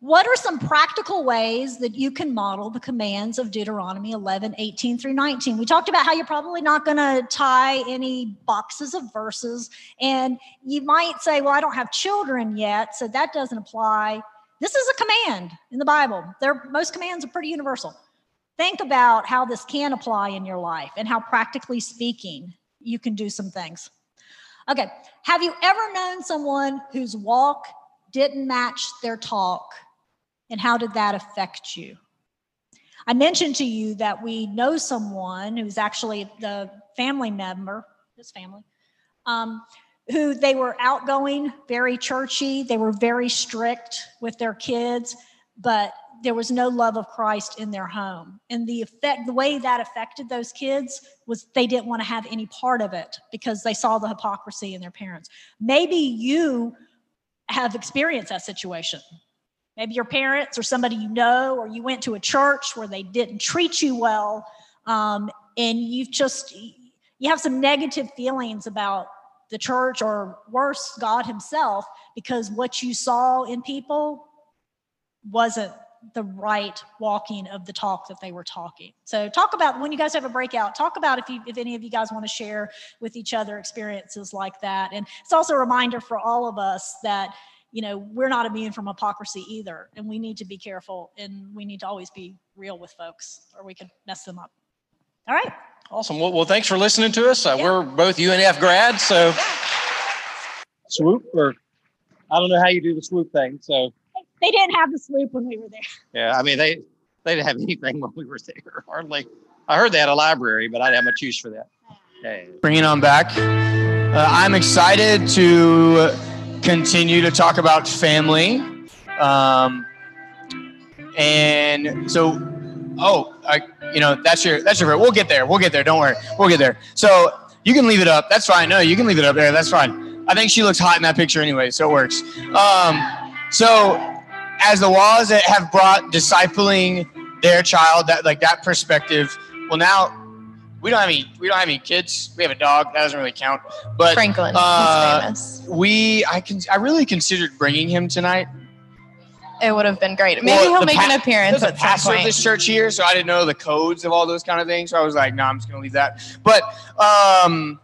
[0.00, 4.98] what are some practical ways that you can model the commands of Deuteronomy 11, 18
[4.98, 5.58] through 19?
[5.58, 9.68] We talked about how you're probably not going to tie any boxes of verses.
[10.00, 14.22] And you might say, well, I don't have children yet, so that doesn't apply.
[14.60, 16.24] This is a command in the Bible.
[16.40, 17.94] They're, most commands are pretty universal.
[18.62, 23.16] Think about how this can apply in your life and how, practically speaking, you can
[23.16, 23.90] do some things.
[24.70, 24.86] Okay,
[25.22, 27.66] have you ever known someone whose walk
[28.12, 29.66] didn't match their talk
[30.48, 31.96] and how did that affect you?
[33.04, 37.84] I mentioned to you that we know someone who's actually the family member,
[38.16, 38.62] his family,
[39.26, 39.60] um,
[40.08, 45.16] who they were outgoing, very churchy, they were very strict with their kids,
[45.58, 48.40] but there was no love of Christ in their home.
[48.50, 52.26] And the effect, the way that affected those kids was they didn't want to have
[52.30, 55.28] any part of it because they saw the hypocrisy in their parents.
[55.60, 56.74] Maybe you
[57.48, 59.00] have experienced that situation.
[59.76, 63.02] Maybe your parents or somebody you know, or you went to a church where they
[63.02, 64.46] didn't treat you well,
[64.86, 66.54] um, and you've just
[67.18, 69.06] you have some negative feelings about
[69.50, 74.26] the church or worse, God Himself, because what you saw in people
[75.30, 75.72] wasn't
[76.14, 78.92] the right walking of the talk that they were talking.
[79.04, 81.74] So talk about when you guys have a breakout, talk about if you if any
[81.74, 84.90] of you guys want to share with each other experiences like that.
[84.92, 87.34] And it's also a reminder for all of us that
[87.72, 89.88] you know, we're not immune from hypocrisy either.
[89.96, 93.46] And we need to be careful and we need to always be real with folks
[93.56, 94.52] or we could mess them up.
[95.26, 95.52] All right.
[95.90, 96.20] Awesome.
[96.20, 97.46] Well, well thanks for listening to us.
[97.46, 97.64] Uh, yeah.
[97.64, 99.42] We're both UNF grads, so yeah.
[100.88, 101.54] swoop or
[102.30, 103.58] I don't know how you do the swoop thing.
[103.62, 103.92] So
[104.42, 105.80] they didn't have the swoop when we were there.
[106.12, 106.82] Yeah, I mean they
[107.24, 109.26] they didn't have anything when we were there hardly.
[109.68, 111.68] I heard they had a library, but I didn't have much use for that.
[112.22, 112.48] Hey.
[112.60, 113.32] Bring it on back.
[113.36, 116.14] Uh, I'm excited to
[116.62, 118.60] continue to talk about family.
[119.18, 119.86] Um,
[121.16, 122.40] and so,
[122.98, 123.62] oh, I,
[123.94, 125.46] you know, that's your, that's your, we'll get there.
[125.46, 125.82] We'll get there.
[125.84, 126.14] Don't worry.
[126.38, 126.78] We'll get there.
[126.94, 127.32] So
[127.64, 128.28] you can leave it up.
[128.30, 128.68] That's fine.
[128.68, 129.52] No, you can leave it up there.
[129.52, 130.24] That's fine.
[130.28, 132.22] I think she looks hot in that picture anyway, so it works.
[132.54, 133.00] Um,
[133.50, 134.11] so
[134.64, 137.08] as the walls that have brought discipling
[137.42, 139.36] their child, that like that perspective,
[139.68, 140.18] well now
[140.82, 142.34] we don't have any we don't have any kids.
[142.36, 142.86] We have a dog.
[142.92, 143.62] That doesn't really count.
[143.96, 145.64] But Franklin, uh, famous.
[145.68, 148.48] We I can I really considered bringing him tonight.
[149.62, 150.42] It would have been great.
[150.42, 153.04] Maybe well, he'll make pa- an appearance there's a pastor of this church here, so
[153.04, 154.90] I didn't know the codes of all those kind of things.
[154.90, 156.20] So I was like, no, nah, I'm just gonna leave that.
[156.42, 156.64] But
[156.98, 157.78] um,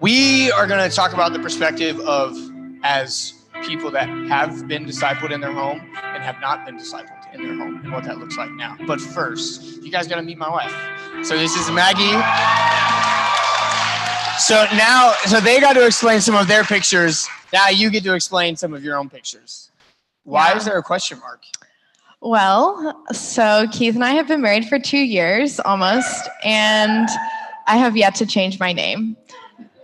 [0.00, 2.36] we are gonna talk about the perspective of
[2.82, 7.42] as people that have been discipled in their home and have not been discipled in
[7.42, 8.76] their home and what that looks like now.
[8.86, 10.74] But first, you guys got to meet my wife.
[11.24, 12.12] So this is Maggie.
[14.38, 17.28] So now, so they got to explain some of their pictures.
[17.52, 19.70] Now you get to explain some of your own pictures.
[20.24, 20.56] Why yeah.
[20.56, 21.42] is there a question mark?
[22.20, 27.08] Well, so Keith and I have been married for two years almost, and
[27.66, 29.16] I have yet to change my name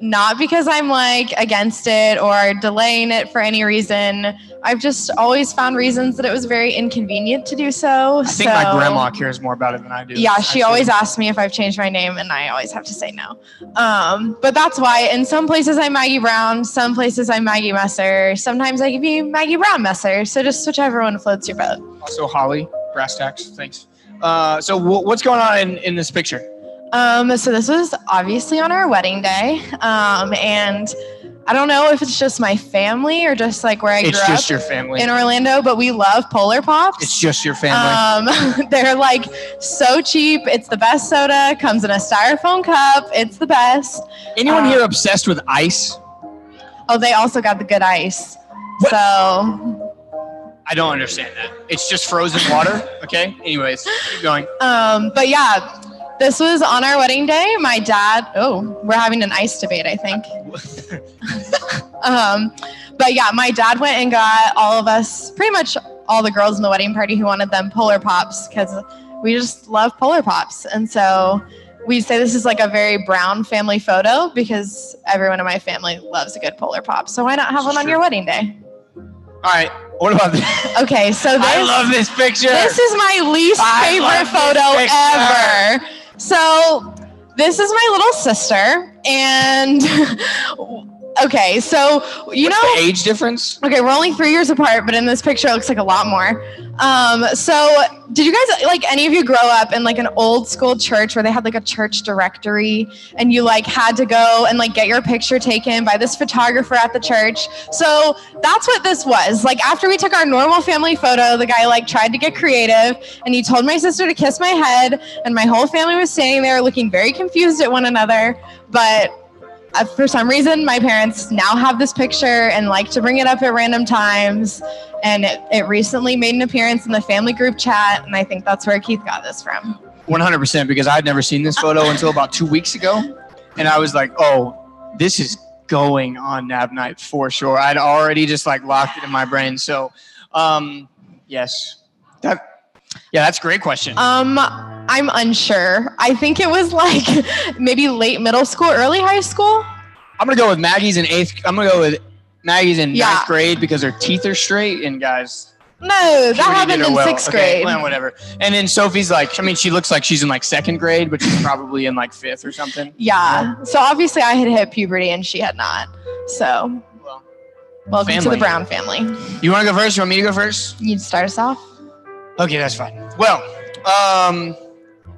[0.00, 4.26] not because I'm like against it or delaying it for any reason.
[4.62, 8.20] I've just always found reasons that it was very inconvenient to do so.
[8.20, 10.14] I think my grandma cares more about it than I do.
[10.14, 12.94] Yeah, she always asks me if I've changed my name, and I always have to
[12.94, 13.38] say no.
[13.76, 18.37] Um, but that's why in some places I'm Maggie Brown, some places I'm Maggie Messer,
[18.37, 20.24] sometimes I can be Maggie Brown Messer.
[20.24, 21.78] So just whichever one floats your boat.
[22.02, 23.87] Also, Holly, brass tacks, thanks.
[24.22, 26.40] Uh, so w- what's going on in, in this picture?
[26.92, 29.61] Um, so this was obviously on our wedding day.
[29.81, 30.88] Um, and
[31.46, 34.35] I don't know if it's just my family or just like where I it's grew
[34.35, 37.03] just your family in Orlando, but we love Polar Pops.
[37.03, 38.31] It's just your family.
[38.31, 39.24] Um, they're like
[39.59, 40.42] so cheap.
[40.44, 41.57] It's the best soda.
[41.59, 43.09] Comes in a styrofoam cup.
[43.14, 44.03] It's the best.
[44.37, 45.96] Anyone um, here obsessed with ice?
[46.90, 48.37] Oh, they also got the good ice.
[48.81, 48.90] What?
[48.90, 49.94] So.
[50.70, 51.51] I don't understand that.
[51.70, 52.87] It's just frozen water.
[53.09, 53.35] Okay.
[53.42, 54.46] Anyways, keep going.
[54.61, 55.81] Um, but yeah,
[56.18, 57.54] this was on our wedding day.
[57.61, 60.24] My dad, oh, we're having an ice debate, I think.
[62.02, 62.52] um,
[62.98, 65.76] but yeah, my dad went and got all of us, pretty much
[66.09, 68.74] all the girls in the wedding party who wanted them Polar Pops because
[69.22, 70.64] we just love Polar Pops.
[70.66, 71.42] And so
[71.87, 75.98] we say this is like a very brown family photo because everyone in my family
[75.98, 77.09] loves a good Polar Pop.
[77.09, 78.57] So why not have one on your wedding day?
[78.96, 79.70] All right.
[79.98, 80.44] What about this?
[80.83, 82.48] Okay, so this, I love this picture.
[82.48, 85.97] This is my least I favorite photo ever.
[86.28, 86.94] So
[87.38, 89.80] this is my little sister, and
[91.24, 92.02] Okay, so
[92.33, 93.61] you What's know, the age difference?
[93.62, 96.07] okay, we're only three years apart, but in this picture, it looks like a lot
[96.07, 96.44] more.
[96.78, 100.46] Um, so did you guys like any of you grow up in like an old
[100.48, 104.46] school church where they had like a church directory and you like had to go
[104.48, 107.48] and like get your picture taken by this photographer at the church?
[107.72, 109.44] So that's what this was.
[109.44, 112.96] Like after we took our normal family photo, the guy like tried to get creative
[113.26, 116.42] and he told my sister to kiss my head, and my whole family was standing
[116.42, 118.40] there looking very confused at one another.
[118.70, 119.11] But
[119.94, 123.42] for some reason, my parents now have this picture and like to bring it up
[123.42, 124.62] at random times.
[125.02, 128.04] And it, it recently made an appearance in the family group chat.
[128.04, 129.78] And I think that's where Keith got this from.
[130.07, 133.18] 100% because I'd never seen this photo until about two weeks ago.
[133.57, 134.57] And I was like, oh,
[134.98, 137.59] this is going on Nav Night for sure.
[137.59, 139.59] I'd already just like locked it in my brain.
[139.59, 139.92] So,
[140.33, 140.88] um,
[141.26, 141.83] yes,
[142.22, 142.57] that,
[143.12, 143.96] yeah, that's a great question.
[143.98, 145.94] Um, I'm unsure.
[145.98, 147.05] I think it was like
[147.59, 149.64] maybe late middle school, early high school.
[150.20, 151.35] I'm going to go with Maggie's in eighth.
[151.44, 152.01] I'm to go with
[152.42, 153.12] Maggie's in Yeah.
[153.14, 154.83] ninth grade because her teeth are straight.
[154.83, 157.07] And guys, No, that happened in well.
[157.07, 157.64] sixth Okay, grade.
[157.66, 158.14] well, whatever.
[158.40, 161.22] And then Sophie's like, I mean, she looks like she's in like second grade, but
[161.22, 162.92] she's probably in like fifth or something.
[162.96, 163.62] Yeah.
[163.64, 165.88] So obviously I had hit puberty and she had not.
[166.27, 167.22] So Well,
[167.87, 168.98] welcome to the Brown family.
[169.42, 169.96] you want to go first?
[169.96, 170.81] You want me to go first?
[170.81, 171.62] You'd start us off?
[172.38, 172.94] Okay, that's fine.
[173.18, 173.42] Well,
[173.85, 174.57] um,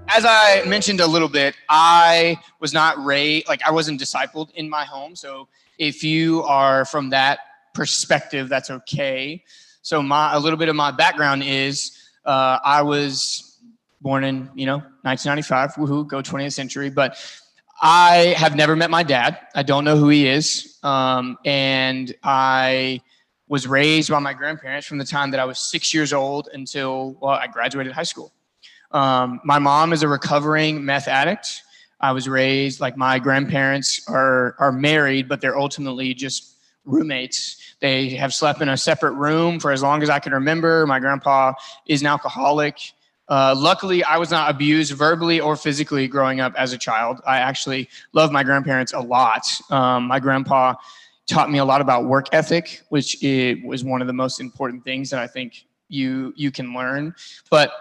[0.09, 4.71] as I mentioned a little bit, I was not raised, like I wasn't discipled in
[4.71, 5.15] my home.
[5.15, 5.47] So
[5.79, 7.41] if you are from that
[7.75, 9.45] perspective, that's okay.
[9.83, 13.59] So my a little bit of my background is uh, I was
[14.01, 15.75] born in you know 1995.
[15.75, 16.89] Woohoo, go 20th century.
[16.89, 17.19] But
[17.83, 19.39] I have never met my dad.
[19.55, 23.03] I don't know who he is, um, and I
[23.51, 27.17] was raised by my grandparents from the time that I was six years old until
[27.21, 28.33] well, I graduated high school.
[28.93, 31.63] Um, my mom is a recovering meth addict.
[32.01, 37.75] I was raised like my grandparents are are married, but they're ultimately just roommates.
[37.81, 40.87] They have slept in a separate room for as long as I can remember.
[40.87, 41.55] My grandpa
[41.87, 42.79] is an alcoholic.
[43.29, 47.21] Uh, luckily, I was not abused verbally or physically growing up as a child.
[47.27, 49.45] I actually love my grandparents a lot.
[49.71, 50.75] Um, my grandpa
[51.31, 54.85] taught me a lot about work ethic, which it was one of the most important
[54.85, 57.14] things that I think you you can learn.
[57.51, 57.73] But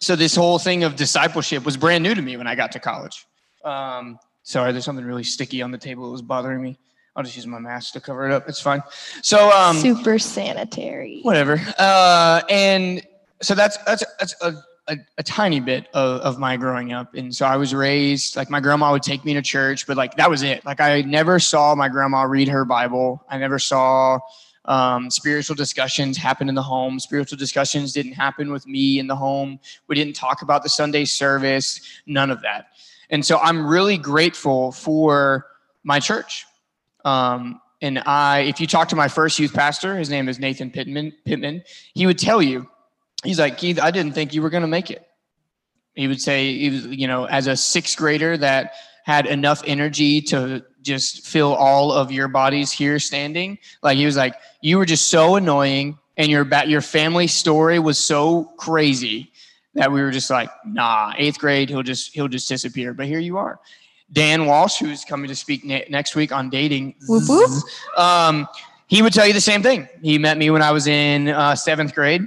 [0.00, 2.78] so this whole thing of discipleship was brand new to me when I got to
[2.78, 3.26] college.
[3.64, 6.78] Um, sorry, there's something really sticky on the table that was bothering me.
[7.16, 8.48] I'll just use my mask to cover it up.
[8.48, 8.82] It's fine.
[9.22, 11.20] So um, Super sanitary.
[11.22, 11.60] whatever.
[11.78, 13.02] Uh, and
[13.40, 14.54] so that's that's that's a,
[14.88, 17.14] a, a tiny bit of, of my growing up.
[17.14, 20.16] And so I was raised like my grandma would take me to church, but like
[20.16, 20.64] that was it.
[20.64, 23.24] Like I never saw my grandma read her Bible.
[23.28, 24.18] I never saw
[24.66, 26.98] um, spiritual discussions happen in the home.
[26.98, 29.58] Spiritual discussions didn't happen with me in the home.
[29.88, 31.80] We didn't talk about the Sunday service.
[32.06, 32.68] None of that.
[33.10, 35.46] And so I'm really grateful for
[35.82, 36.46] my church.
[37.04, 40.70] Um, and I, if you talk to my first youth pastor, his name is Nathan
[40.70, 42.66] Pittman, Pittman, he would tell you,
[43.24, 45.06] he's like, Keith, I didn't think you were going to make it.
[45.94, 48.72] He would say, he was, you know, as a sixth grader that
[49.04, 53.58] had enough energy to just fill all of your bodies here standing.
[53.82, 57.78] Like he was like, you were just so annoying, and your ba- your family story
[57.78, 59.32] was so crazy
[59.74, 62.94] that we were just like, nah, eighth grade, he'll just he'll just disappear.
[62.94, 63.60] But here you are.
[64.12, 67.50] Dan Walsh, who's coming to speak ne- next week on dating, Whoop, whoop.
[67.98, 68.46] um,
[68.86, 69.88] he would tell you the same thing.
[70.02, 72.22] He met me when I was in uh, seventh grade,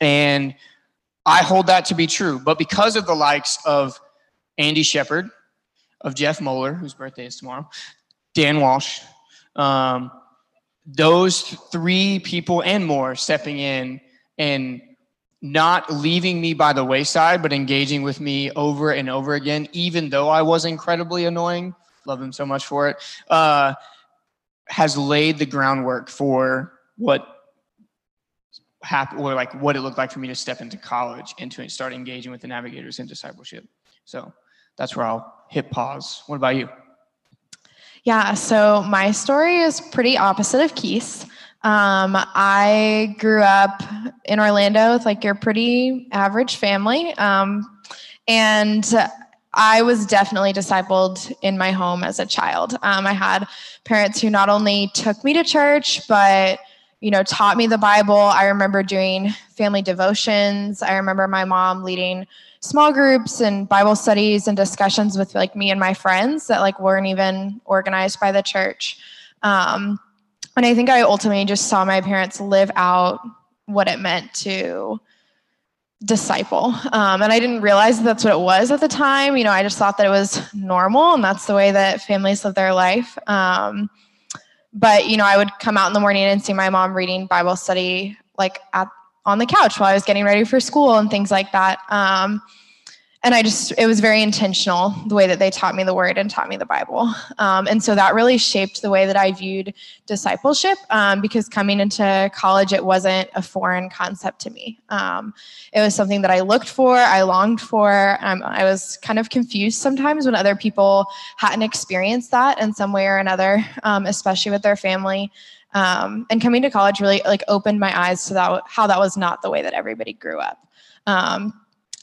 [0.00, 0.54] and
[1.26, 2.38] I hold that to be true.
[2.38, 4.00] But because of the likes of
[4.56, 5.30] Andy Shepard,
[6.00, 7.68] of Jeff Moeller, whose birthday is tomorrow,
[8.34, 9.00] Dan Walsh,
[9.56, 10.10] um,
[10.86, 14.00] those three people and more stepping in
[14.38, 14.80] and
[15.42, 20.08] not leaving me by the wayside, but engaging with me over and over again, even
[20.08, 21.74] though I was incredibly annoying.
[22.06, 22.96] Love him so much for it.
[23.28, 23.74] Uh,
[24.68, 27.37] has laid the groundwork for what
[29.16, 31.92] or like what it looked like for me to step into college and to start
[31.92, 33.64] engaging with the navigators in discipleship.
[34.04, 34.32] So
[34.76, 36.22] that's where I'll hit pause.
[36.26, 36.68] What about you?
[38.04, 41.24] Yeah, so my story is pretty opposite of Keith's.
[41.64, 43.82] Um, I grew up
[44.24, 47.12] in Orlando with like your pretty average family.
[47.14, 47.66] Um,
[48.28, 48.86] and
[49.54, 52.74] I was definitely discipled in my home as a child.
[52.82, 53.48] Um, I had
[53.84, 56.60] parents who not only took me to church, but
[57.00, 58.16] you know, taught me the Bible.
[58.16, 60.82] I remember doing family devotions.
[60.82, 62.26] I remember my mom leading
[62.60, 66.80] small groups and Bible studies and discussions with like me and my friends that like
[66.80, 68.98] weren't even organized by the church.
[69.42, 70.00] Um,
[70.56, 73.20] and I think I ultimately just saw my parents live out
[73.66, 75.00] what it meant to
[76.04, 76.74] disciple.
[76.92, 79.36] Um, and I didn't realize that that's what it was at the time.
[79.36, 82.44] You know, I just thought that it was normal and that's the way that families
[82.44, 83.16] live their life.
[83.28, 83.88] Um,
[84.78, 87.26] but you know, I would come out in the morning and see my mom reading
[87.26, 88.88] Bible study like at
[89.26, 91.80] on the couch while I was getting ready for school and things like that.
[91.90, 92.40] Um,
[93.24, 96.16] and I just, it was very intentional the way that they taught me the word
[96.18, 97.12] and taught me the Bible.
[97.38, 99.74] Um, and so that really shaped the way that I viewed
[100.06, 104.78] discipleship um, because coming into college, it wasn't a foreign concept to me.
[104.88, 105.34] Um,
[105.72, 108.18] it was something that I looked for, I longed for.
[108.20, 111.06] Um, I was kind of confused sometimes when other people
[111.38, 115.32] hadn't experienced that in some way or another, um, especially with their family.
[115.74, 119.16] Um, and coming to college really like opened my eyes to that, how that was
[119.16, 120.64] not the way that everybody grew up.
[121.06, 121.57] Um,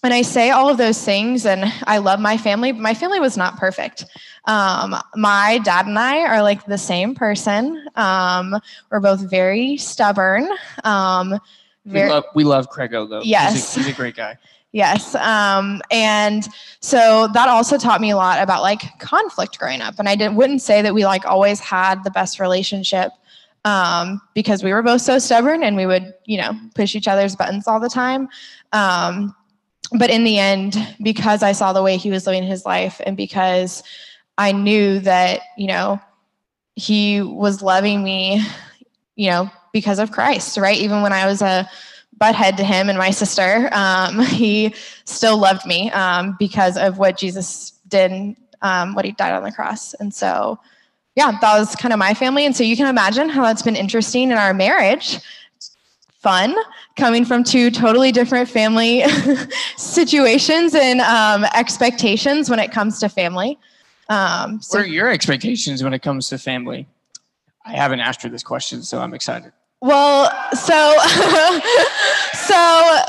[0.05, 3.35] and I say all of those things, and I love my family, my family was
[3.35, 4.05] not perfect.
[4.45, 7.83] Um, my dad and I are like the same person.
[7.95, 8.55] Um,
[8.91, 10.47] we're both very stubborn.
[10.83, 11.39] Um,
[11.85, 13.21] very, we, love, we love Craig Ogo.
[13.23, 13.75] Yes.
[13.75, 14.37] He's a, he's a great guy.
[14.75, 15.15] Yes.
[15.15, 16.45] Um, and
[16.81, 19.99] so that also taught me a lot about like conflict growing up.
[19.99, 23.13] And I didn't wouldn't say that we like always had the best relationship
[23.63, 27.37] um, because we were both so stubborn and we would, you know, push each other's
[27.37, 28.27] buttons all the time.
[28.73, 29.33] Um,
[29.91, 33.15] but in the end, because I saw the way he was living his life and
[33.15, 33.83] because
[34.37, 35.99] I knew that, you know,
[36.75, 38.41] he was loving me,
[39.15, 40.77] you know, because of Christ, right?
[40.77, 41.69] Even when I was a
[42.19, 44.73] butthead to him and my sister, um, he
[45.05, 49.51] still loved me um, because of what Jesus did, um, what he died on the
[49.51, 49.93] cross.
[49.95, 50.59] And so,
[51.15, 52.45] yeah, that was kind of my family.
[52.45, 55.19] And so you can imagine how that's been interesting in our marriage
[56.25, 56.55] fun
[56.95, 59.03] coming from two totally different family
[59.77, 63.59] situations and um, expectations when it comes to family.
[64.09, 66.87] Um, so what are your expectations when it comes to family?
[67.63, 69.51] I haven't asked her this question, so I'm excited.
[69.81, 70.95] Well, so,
[72.33, 72.99] so,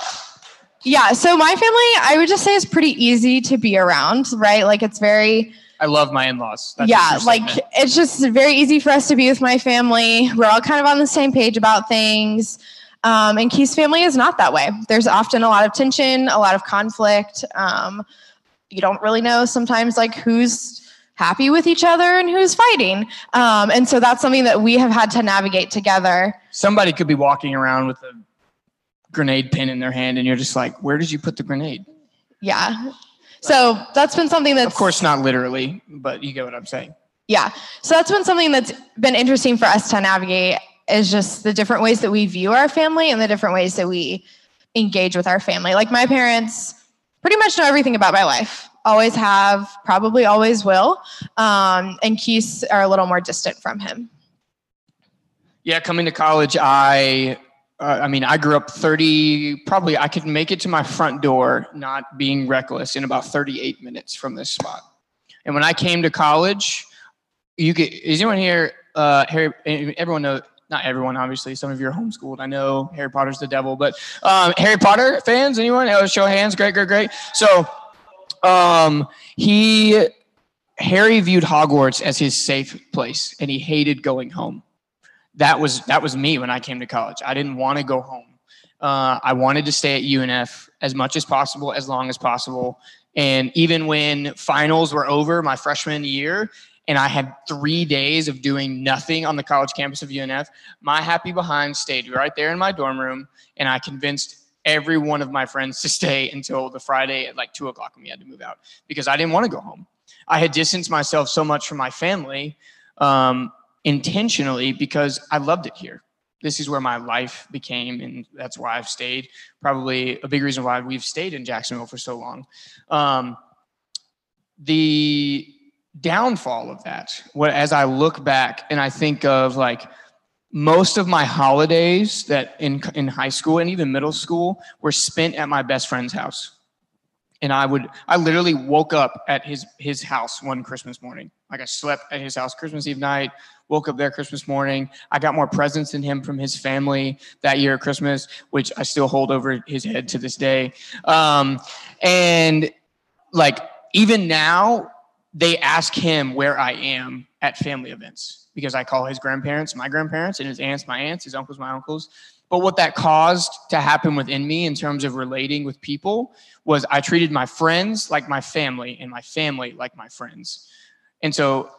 [0.84, 4.66] yeah, so my family, I would just say is pretty easy to be around, right?
[4.66, 6.74] Like it's very, I love my in-laws.
[6.76, 7.48] That's yeah, like
[7.78, 10.30] it's just very easy for us to be with my family.
[10.34, 12.58] We're all kind of on the same page about things.
[13.04, 14.70] Um, and Keith's family is not that way.
[14.88, 17.44] There's often a lot of tension, a lot of conflict.
[17.54, 18.02] Um,
[18.70, 20.82] you don't really know sometimes like who's
[21.14, 23.06] happy with each other and who's fighting.
[23.32, 26.34] Um, and so that's something that we have had to navigate together.
[26.50, 28.12] Somebody could be walking around with a
[29.12, 31.84] grenade pin in their hand, and you're just like, where did you put the grenade?
[32.42, 32.92] Yeah.
[33.40, 34.66] So that's been something that's.
[34.66, 36.94] Of course, not literally, but you get what I'm saying.
[37.28, 37.50] Yeah.
[37.82, 41.82] So that's been something that's been interesting for us to navigate is just the different
[41.82, 44.24] ways that we view our family and the different ways that we
[44.74, 45.74] engage with our family.
[45.74, 46.74] Like my parents
[47.22, 51.00] pretty much know everything about my life, always have, probably always will.
[51.36, 54.10] Um, and Keith are a little more distant from him.
[55.64, 57.38] Yeah, coming to college, I
[57.78, 61.20] uh, I mean, I grew up 30, probably I could make it to my front
[61.20, 64.80] door, not being reckless, in about 38 minutes from this spot.
[65.44, 66.86] And when I came to college,
[67.58, 69.52] you get, is anyone here, uh, Harry,
[69.98, 71.54] everyone know, not everyone, obviously.
[71.54, 72.40] Some of you are homeschooled.
[72.40, 75.88] I know Harry Potter's the devil, but um, Harry Potter fans, anyone?
[75.88, 76.56] Oh, show hands.
[76.56, 77.10] Great, great, great.
[77.34, 77.66] So
[78.42, 79.06] um,
[79.36, 80.06] he,
[80.78, 84.62] Harry viewed Hogwarts as his safe place, and he hated going home.
[85.36, 87.18] That was that was me when I came to college.
[87.24, 88.24] I didn't want to go home.
[88.80, 92.78] Uh, I wanted to stay at UNF as much as possible, as long as possible.
[93.16, 96.50] And even when finals were over my freshman year,
[96.88, 100.48] and I had three days of doing nothing on the college campus of UNF,
[100.80, 105.22] my happy behind stayed right there in my dorm room, and I convinced every one
[105.22, 108.20] of my friends to stay until the Friday at like two o'clock when we had
[108.20, 108.58] to move out
[108.88, 109.86] because I didn't want to go home.
[110.28, 112.56] I had distanced myself so much from my family
[112.98, 113.52] um,
[113.84, 116.02] intentionally because I loved it here.
[116.42, 119.28] This is where my life became, and that's why I've stayed.
[119.62, 122.46] Probably a big reason why we've stayed in Jacksonville for so long.
[122.88, 123.36] Um,
[124.58, 125.55] the
[126.00, 127.22] downfall of that.
[127.32, 129.88] What as I look back and I think of like
[130.52, 135.34] most of my holidays that in in high school and even middle school were spent
[135.34, 136.52] at my best friend's house.
[137.42, 141.30] And I would I literally woke up at his his house one Christmas morning.
[141.50, 143.30] Like I slept at his house Christmas Eve night,
[143.68, 144.88] woke up there Christmas morning.
[145.10, 148.82] I got more presents than him from his family that year at Christmas, which I
[148.82, 150.72] still hold over his head to this day.
[151.04, 151.60] Um,
[152.02, 152.70] and
[153.32, 153.58] like
[153.92, 154.90] even now
[155.36, 159.86] they ask him where I am at family events because I call his grandparents my
[159.86, 162.08] grandparents and his aunts my aunts, his uncles my uncles.
[162.48, 166.32] But what that caused to happen within me in terms of relating with people
[166.64, 170.70] was I treated my friends like my family and my family like my friends.
[171.22, 171.70] And so,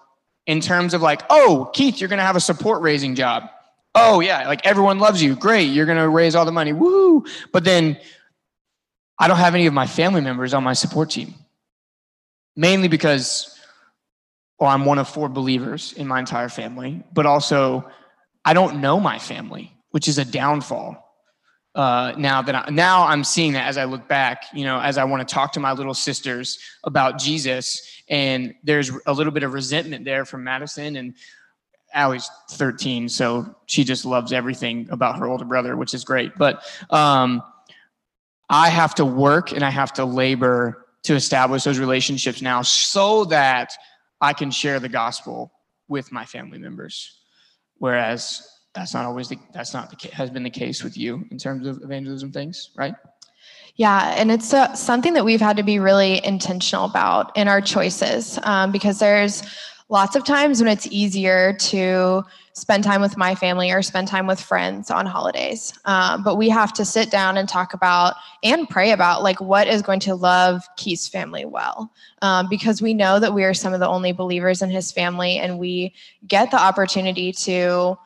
[0.46, 3.50] in terms of like, oh, Keith, you're going to have a support raising job.
[3.96, 5.36] Oh, yeah, like everyone loves you.
[5.36, 5.66] Great.
[5.66, 6.74] You're going to raise all the money.
[6.74, 7.26] Woo.
[7.52, 8.00] But then
[9.20, 11.34] I don't have any of my family members on my support team
[12.58, 13.58] mainly because
[14.60, 17.90] or I'm one of four believers in my entire family, but also
[18.44, 21.04] I don't know my family, which is a downfall.
[21.76, 24.98] Uh, now that I, now I'm seeing that as I look back, you know, as
[24.98, 29.44] I want to talk to my little sisters about Jesus, and there's a little bit
[29.44, 31.14] of resentment there from Madison, and
[31.94, 36.36] Allie's 13, so she just loves everything about her older brother, which is great.
[36.36, 37.44] But um,
[38.50, 43.24] I have to work and I have to labor to establish those relationships now so
[43.26, 43.72] that
[44.20, 45.52] I can share the gospel
[45.88, 47.22] with my family members.
[47.78, 48.46] Whereas
[48.76, 51.66] that's not always the, that's not the has been the case with you in terms
[51.66, 52.94] of evangelism things, right?
[53.76, 57.62] Yeah, and it's uh, something that we've had to be really intentional about in our
[57.62, 59.44] choices um, because there's
[59.90, 62.24] lots of times when it's easier to
[62.54, 65.74] spend time with my family or spend time with friends on holidays.
[65.86, 69.68] Um, but we have to sit down and talk about and pray about like what
[69.68, 71.92] is going to love Keith's family well.
[72.22, 75.38] Um, because we know that we are some of the only believers in his family
[75.38, 75.94] and we
[76.28, 77.98] get the opportunity to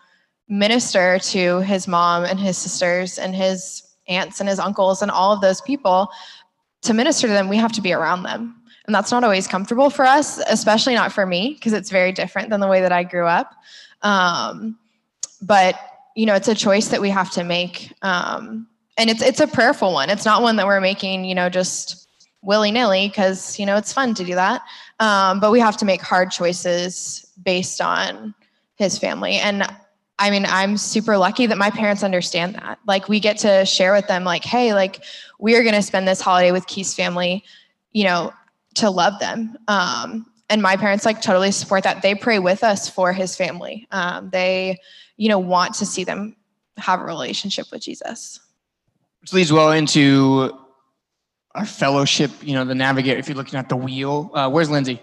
[0.48, 5.32] minister to his mom and his sisters and his aunts and his uncles and all
[5.32, 6.10] of those people
[6.82, 9.90] to minister to them we have to be around them and that's not always comfortable
[9.90, 13.04] for us, especially not for me, because it's very different than the way that I
[13.04, 13.54] grew up.
[14.02, 14.78] Um,
[15.42, 15.76] but
[16.16, 17.94] you know, it's a choice that we have to make.
[18.02, 18.68] Um,
[18.98, 20.10] and it's it's a prayerful one.
[20.10, 22.10] It's not one that we're making, you know, just
[22.42, 24.62] willy-nilly, because you know, it's fun to do that.
[25.00, 28.34] Um, but we have to make hard choices based on
[28.76, 29.36] his family.
[29.36, 29.64] And
[30.20, 32.78] I mean, I'm super lucky that my parents understand that.
[32.86, 35.04] Like we get to share with them, like, hey, like
[35.40, 37.44] we are gonna spend this holiday with Keith's family.
[37.94, 38.34] You know,
[38.76, 39.58] to love them.
[39.68, 42.02] Um, and my parents like totally support that.
[42.02, 43.88] They pray with us for his family.
[43.92, 44.78] Um, they,
[45.18, 46.36] you know, want to see them
[46.78, 48.40] have a relationship with Jesus.
[49.22, 50.52] Which leads well into
[51.56, 52.32] our fellowship.
[52.42, 53.20] You know, the navigator.
[53.20, 55.02] If you're looking at the wheel, uh, where's Lindsay?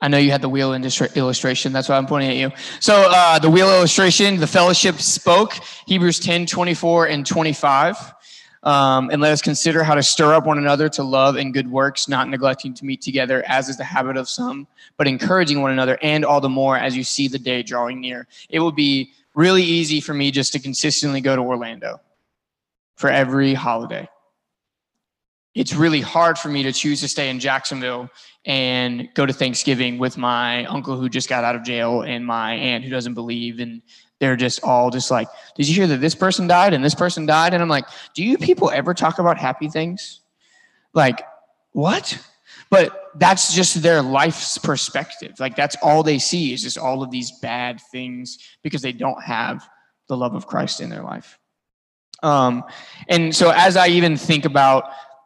[0.00, 1.72] I know you had the wheel illustration.
[1.72, 2.52] That's why I'm pointing at you.
[2.80, 5.54] So uh, the wheel illustration, the fellowship spoke,
[5.86, 8.14] Hebrews 10, 24 and 25.
[8.64, 11.70] Um, and let us consider how to stir up one another to love and good
[11.70, 15.70] works, not neglecting to meet together, as is the habit of some, but encouraging one
[15.70, 18.26] another, and all the more as you see the day drawing near.
[18.48, 22.00] It will be really easy for me just to consistently go to Orlando
[22.96, 24.08] for every holiday.
[25.54, 28.10] It's really hard for me to choose to stay in Jacksonville
[28.44, 32.54] and go to Thanksgiving with my uncle who just got out of jail and my
[32.54, 33.82] aunt who doesn't believe and
[34.24, 37.26] they're just all just like, did you hear that this person died and this person
[37.26, 37.52] died?
[37.52, 40.22] And I'm like, do you people ever talk about happy things?
[40.94, 41.20] Like,
[41.72, 42.18] what?
[42.70, 45.32] But that's just their life's perspective.
[45.38, 49.22] Like, that's all they see is just all of these bad things because they don't
[49.22, 49.68] have
[50.08, 51.38] the love of Christ in their life.
[52.22, 52.64] Um,
[53.08, 54.84] and so, as I even think about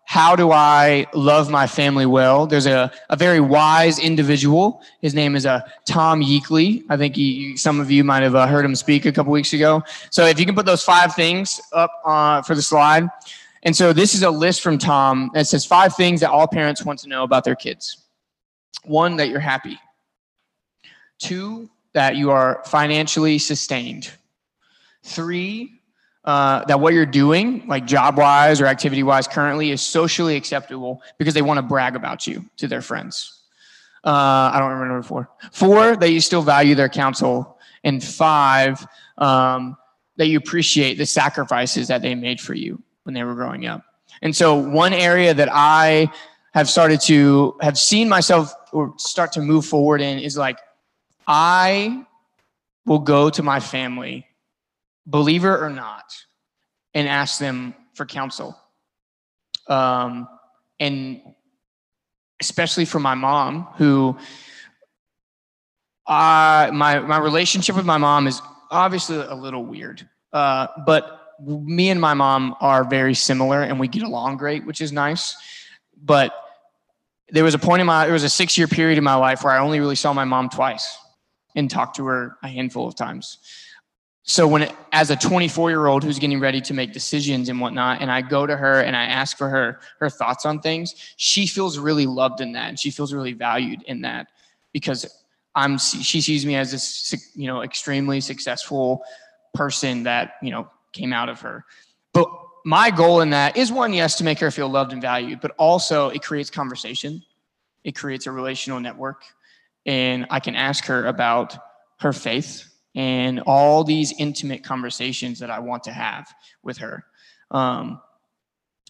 [0.09, 2.47] how do I love my family well?
[2.47, 4.81] There's a, a very wise individual.
[5.03, 6.83] His name is uh, Tom Yeakley.
[6.89, 9.53] I think he, some of you might have uh, heard him speak a couple weeks
[9.53, 9.83] ago.
[10.09, 13.07] So if you can put those five things up uh, for the slide.
[13.65, 16.87] And so this is a list from Tom that says five things that all parents
[16.87, 18.03] want to know about their kids.
[18.85, 19.79] One, that you're happy.
[21.19, 24.11] Two, that you are financially sustained.
[25.05, 25.78] Three,
[26.29, 31.01] uh, that what you're doing, like job wise or activity wise currently, is socially acceptable
[31.17, 33.41] because they want to brag about you to their friends.
[34.05, 35.31] Uh, I don't remember four.
[35.53, 37.59] Four, that you still value their counsel.
[37.83, 39.79] And five, um,
[40.17, 43.83] that you appreciate the sacrifices that they made for you when they were growing up.
[44.21, 46.13] And so, one area that I
[46.53, 50.59] have started to have seen myself or start to move forward in is like,
[51.27, 52.05] I
[52.85, 54.28] will go to my family
[55.09, 56.05] believer or not,
[56.95, 58.57] and ask them for counsel.
[59.67, 60.29] Um,
[60.79, 61.21] and
[62.41, 64.17] especially for my mom, who
[66.07, 68.41] uh, my my relationship with my mom is
[68.71, 73.89] obviously a little weird, uh, but me and my mom are very similar, and we
[73.89, 75.37] get along great, which is nice.
[76.01, 76.33] But
[77.31, 79.43] there was a point in my there was a six year period in my life
[79.43, 80.97] where I only really saw my mom twice
[81.57, 83.39] and talked to her a handful of times
[84.29, 88.01] so when as a 24 year old who's getting ready to make decisions and whatnot
[88.01, 91.47] and i go to her and i ask for her her thoughts on things she
[91.47, 94.29] feels really loved in that and she feels really valued in that
[94.73, 95.25] because
[95.55, 99.03] i'm she sees me as this you know extremely successful
[99.55, 101.65] person that you know came out of her.
[102.13, 102.29] But
[102.65, 105.53] my goal in that is one yes to make her feel loved and valued but
[105.59, 107.23] also it creates conversation.
[107.85, 109.23] It creates a relational network
[109.87, 111.57] and i can ask her about
[112.01, 116.29] her faith and all these intimate conversations that I want to have
[116.63, 117.05] with her.
[117.51, 118.01] Um,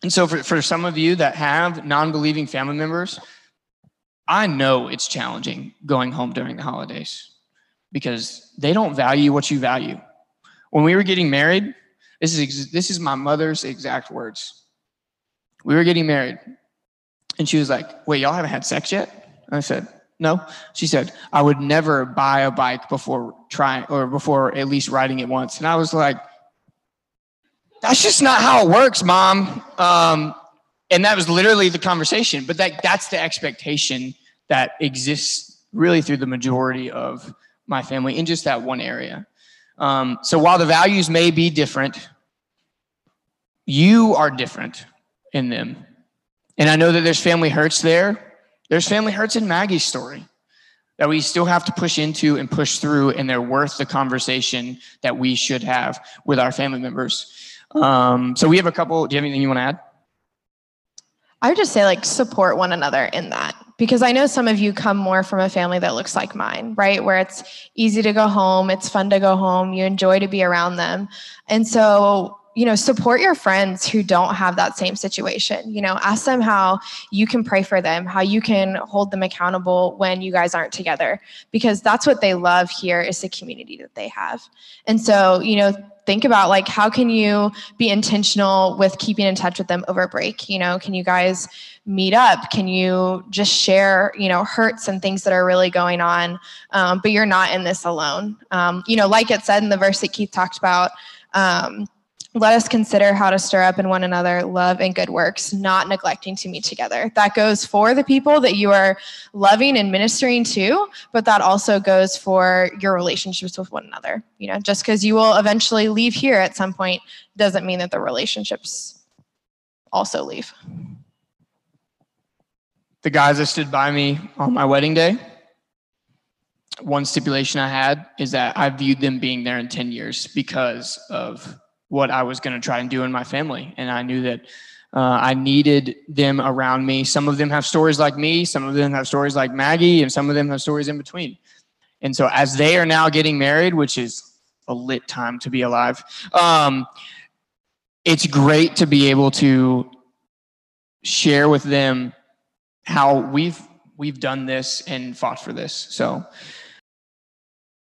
[0.03, 3.19] and so, for, for some of you that have non believing family members,
[4.29, 7.33] I know it's challenging going home during the holidays
[7.91, 10.01] because they don't value what you value.
[10.71, 11.75] When we were getting married,
[12.21, 14.65] this is ex- this is my mother's exact words.
[15.65, 16.39] We were getting married,
[17.39, 19.89] and she was like, "Wait, y'all haven't had sex yet?" And I said,
[20.19, 20.41] "No."
[20.75, 25.19] She said, "I would never buy a bike before trying or before at least riding
[25.21, 26.19] it once." And I was like,
[27.83, 30.35] "That's just not how it works, mom." Um,
[30.91, 32.45] and that was literally the conversation.
[32.45, 34.15] But that that's the expectation
[34.49, 37.33] that exists really through the majority of
[37.67, 39.27] my family in just that one area.
[39.77, 42.09] Um, so while the values may be different,
[43.67, 44.85] you are different
[45.33, 45.85] in them.
[46.57, 48.28] And I know that there's family hurts there.
[48.69, 50.25] There's family hurts in Maggie's story
[50.99, 54.79] that we still have to push into and push through, and they're worth the conversation
[55.03, 57.33] that we should have with our family members.
[57.71, 59.07] Um, so we have a couple.
[59.07, 59.81] Do you have anything you want to add?
[61.41, 64.59] I would just say like support one another in that because I know some of
[64.59, 67.03] you come more from a family that looks like mine, right?
[67.03, 67.45] Where it's
[67.77, 71.09] easy to go home, it's fun to go home, you enjoy to be around them.
[71.47, 75.73] And so, you know, support your friends who don't have that same situation.
[75.73, 76.81] You know, ask them how
[77.13, 80.73] you can pray for them, how you can hold them accountable when you guys aren't
[80.73, 81.21] together
[81.53, 84.43] because that's what they love here is the community that they have.
[84.89, 85.73] And so, you know,
[86.05, 90.09] think about like how can you be intentional with keeping in touch with them over
[90.09, 91.47] break you know can you guys
[91.85, 96.01] meet up can you just share you know hurts and things that are really going
[96.01, 96.41] on
[96.71, 99.77] um, but you're not in this alone um, you know like it said in the
[99.77, 100.93] verse that keith talked about
[101.35, 101.87] um,
[102.39, 105.89] let us consider how to stir up in one another love and good works, not
[105.89, 107.11] neglecting to meet together.
[107.15, 108.99] That goes for the people that you are
[109.33, 114.23] loving and ministering to, but that also goes for your relationships with one another.
[114.39, 117.03] You know, just because you will eventually leave here at some point
[117.37, 119.01] doesn't mean that the relationships
[119.93, 120.53] also leave.
[123.03, 125.19] The guys that stood by me on my wedding day,
[126.81, 130.99] one stipulation I had is that I viewed them being there in 10 years because
[131.11, 131.59] of
[131.89, 133.75] what I was going to try and do in my family.
[133.77, 134.43] And I knew that
[134.95, 137.05] uh, I needed them around me.
[137.05, 140.11] Some of them have stories like me, some of them have stories like Maggie, and
[140.11, 141.37] some of them have stories in between.
[142.01, 144.23] And so, as they are now getting married, which is
[144.67, 146.87] a lit time to be alive, um,
[148.05, 149.91] it's great to be able to
[151.03, 152.15] share with them
[152.85, 153.61] how we've
[153.97, 155.75] we've done this and fought for this.
[155.75, 156.25] So,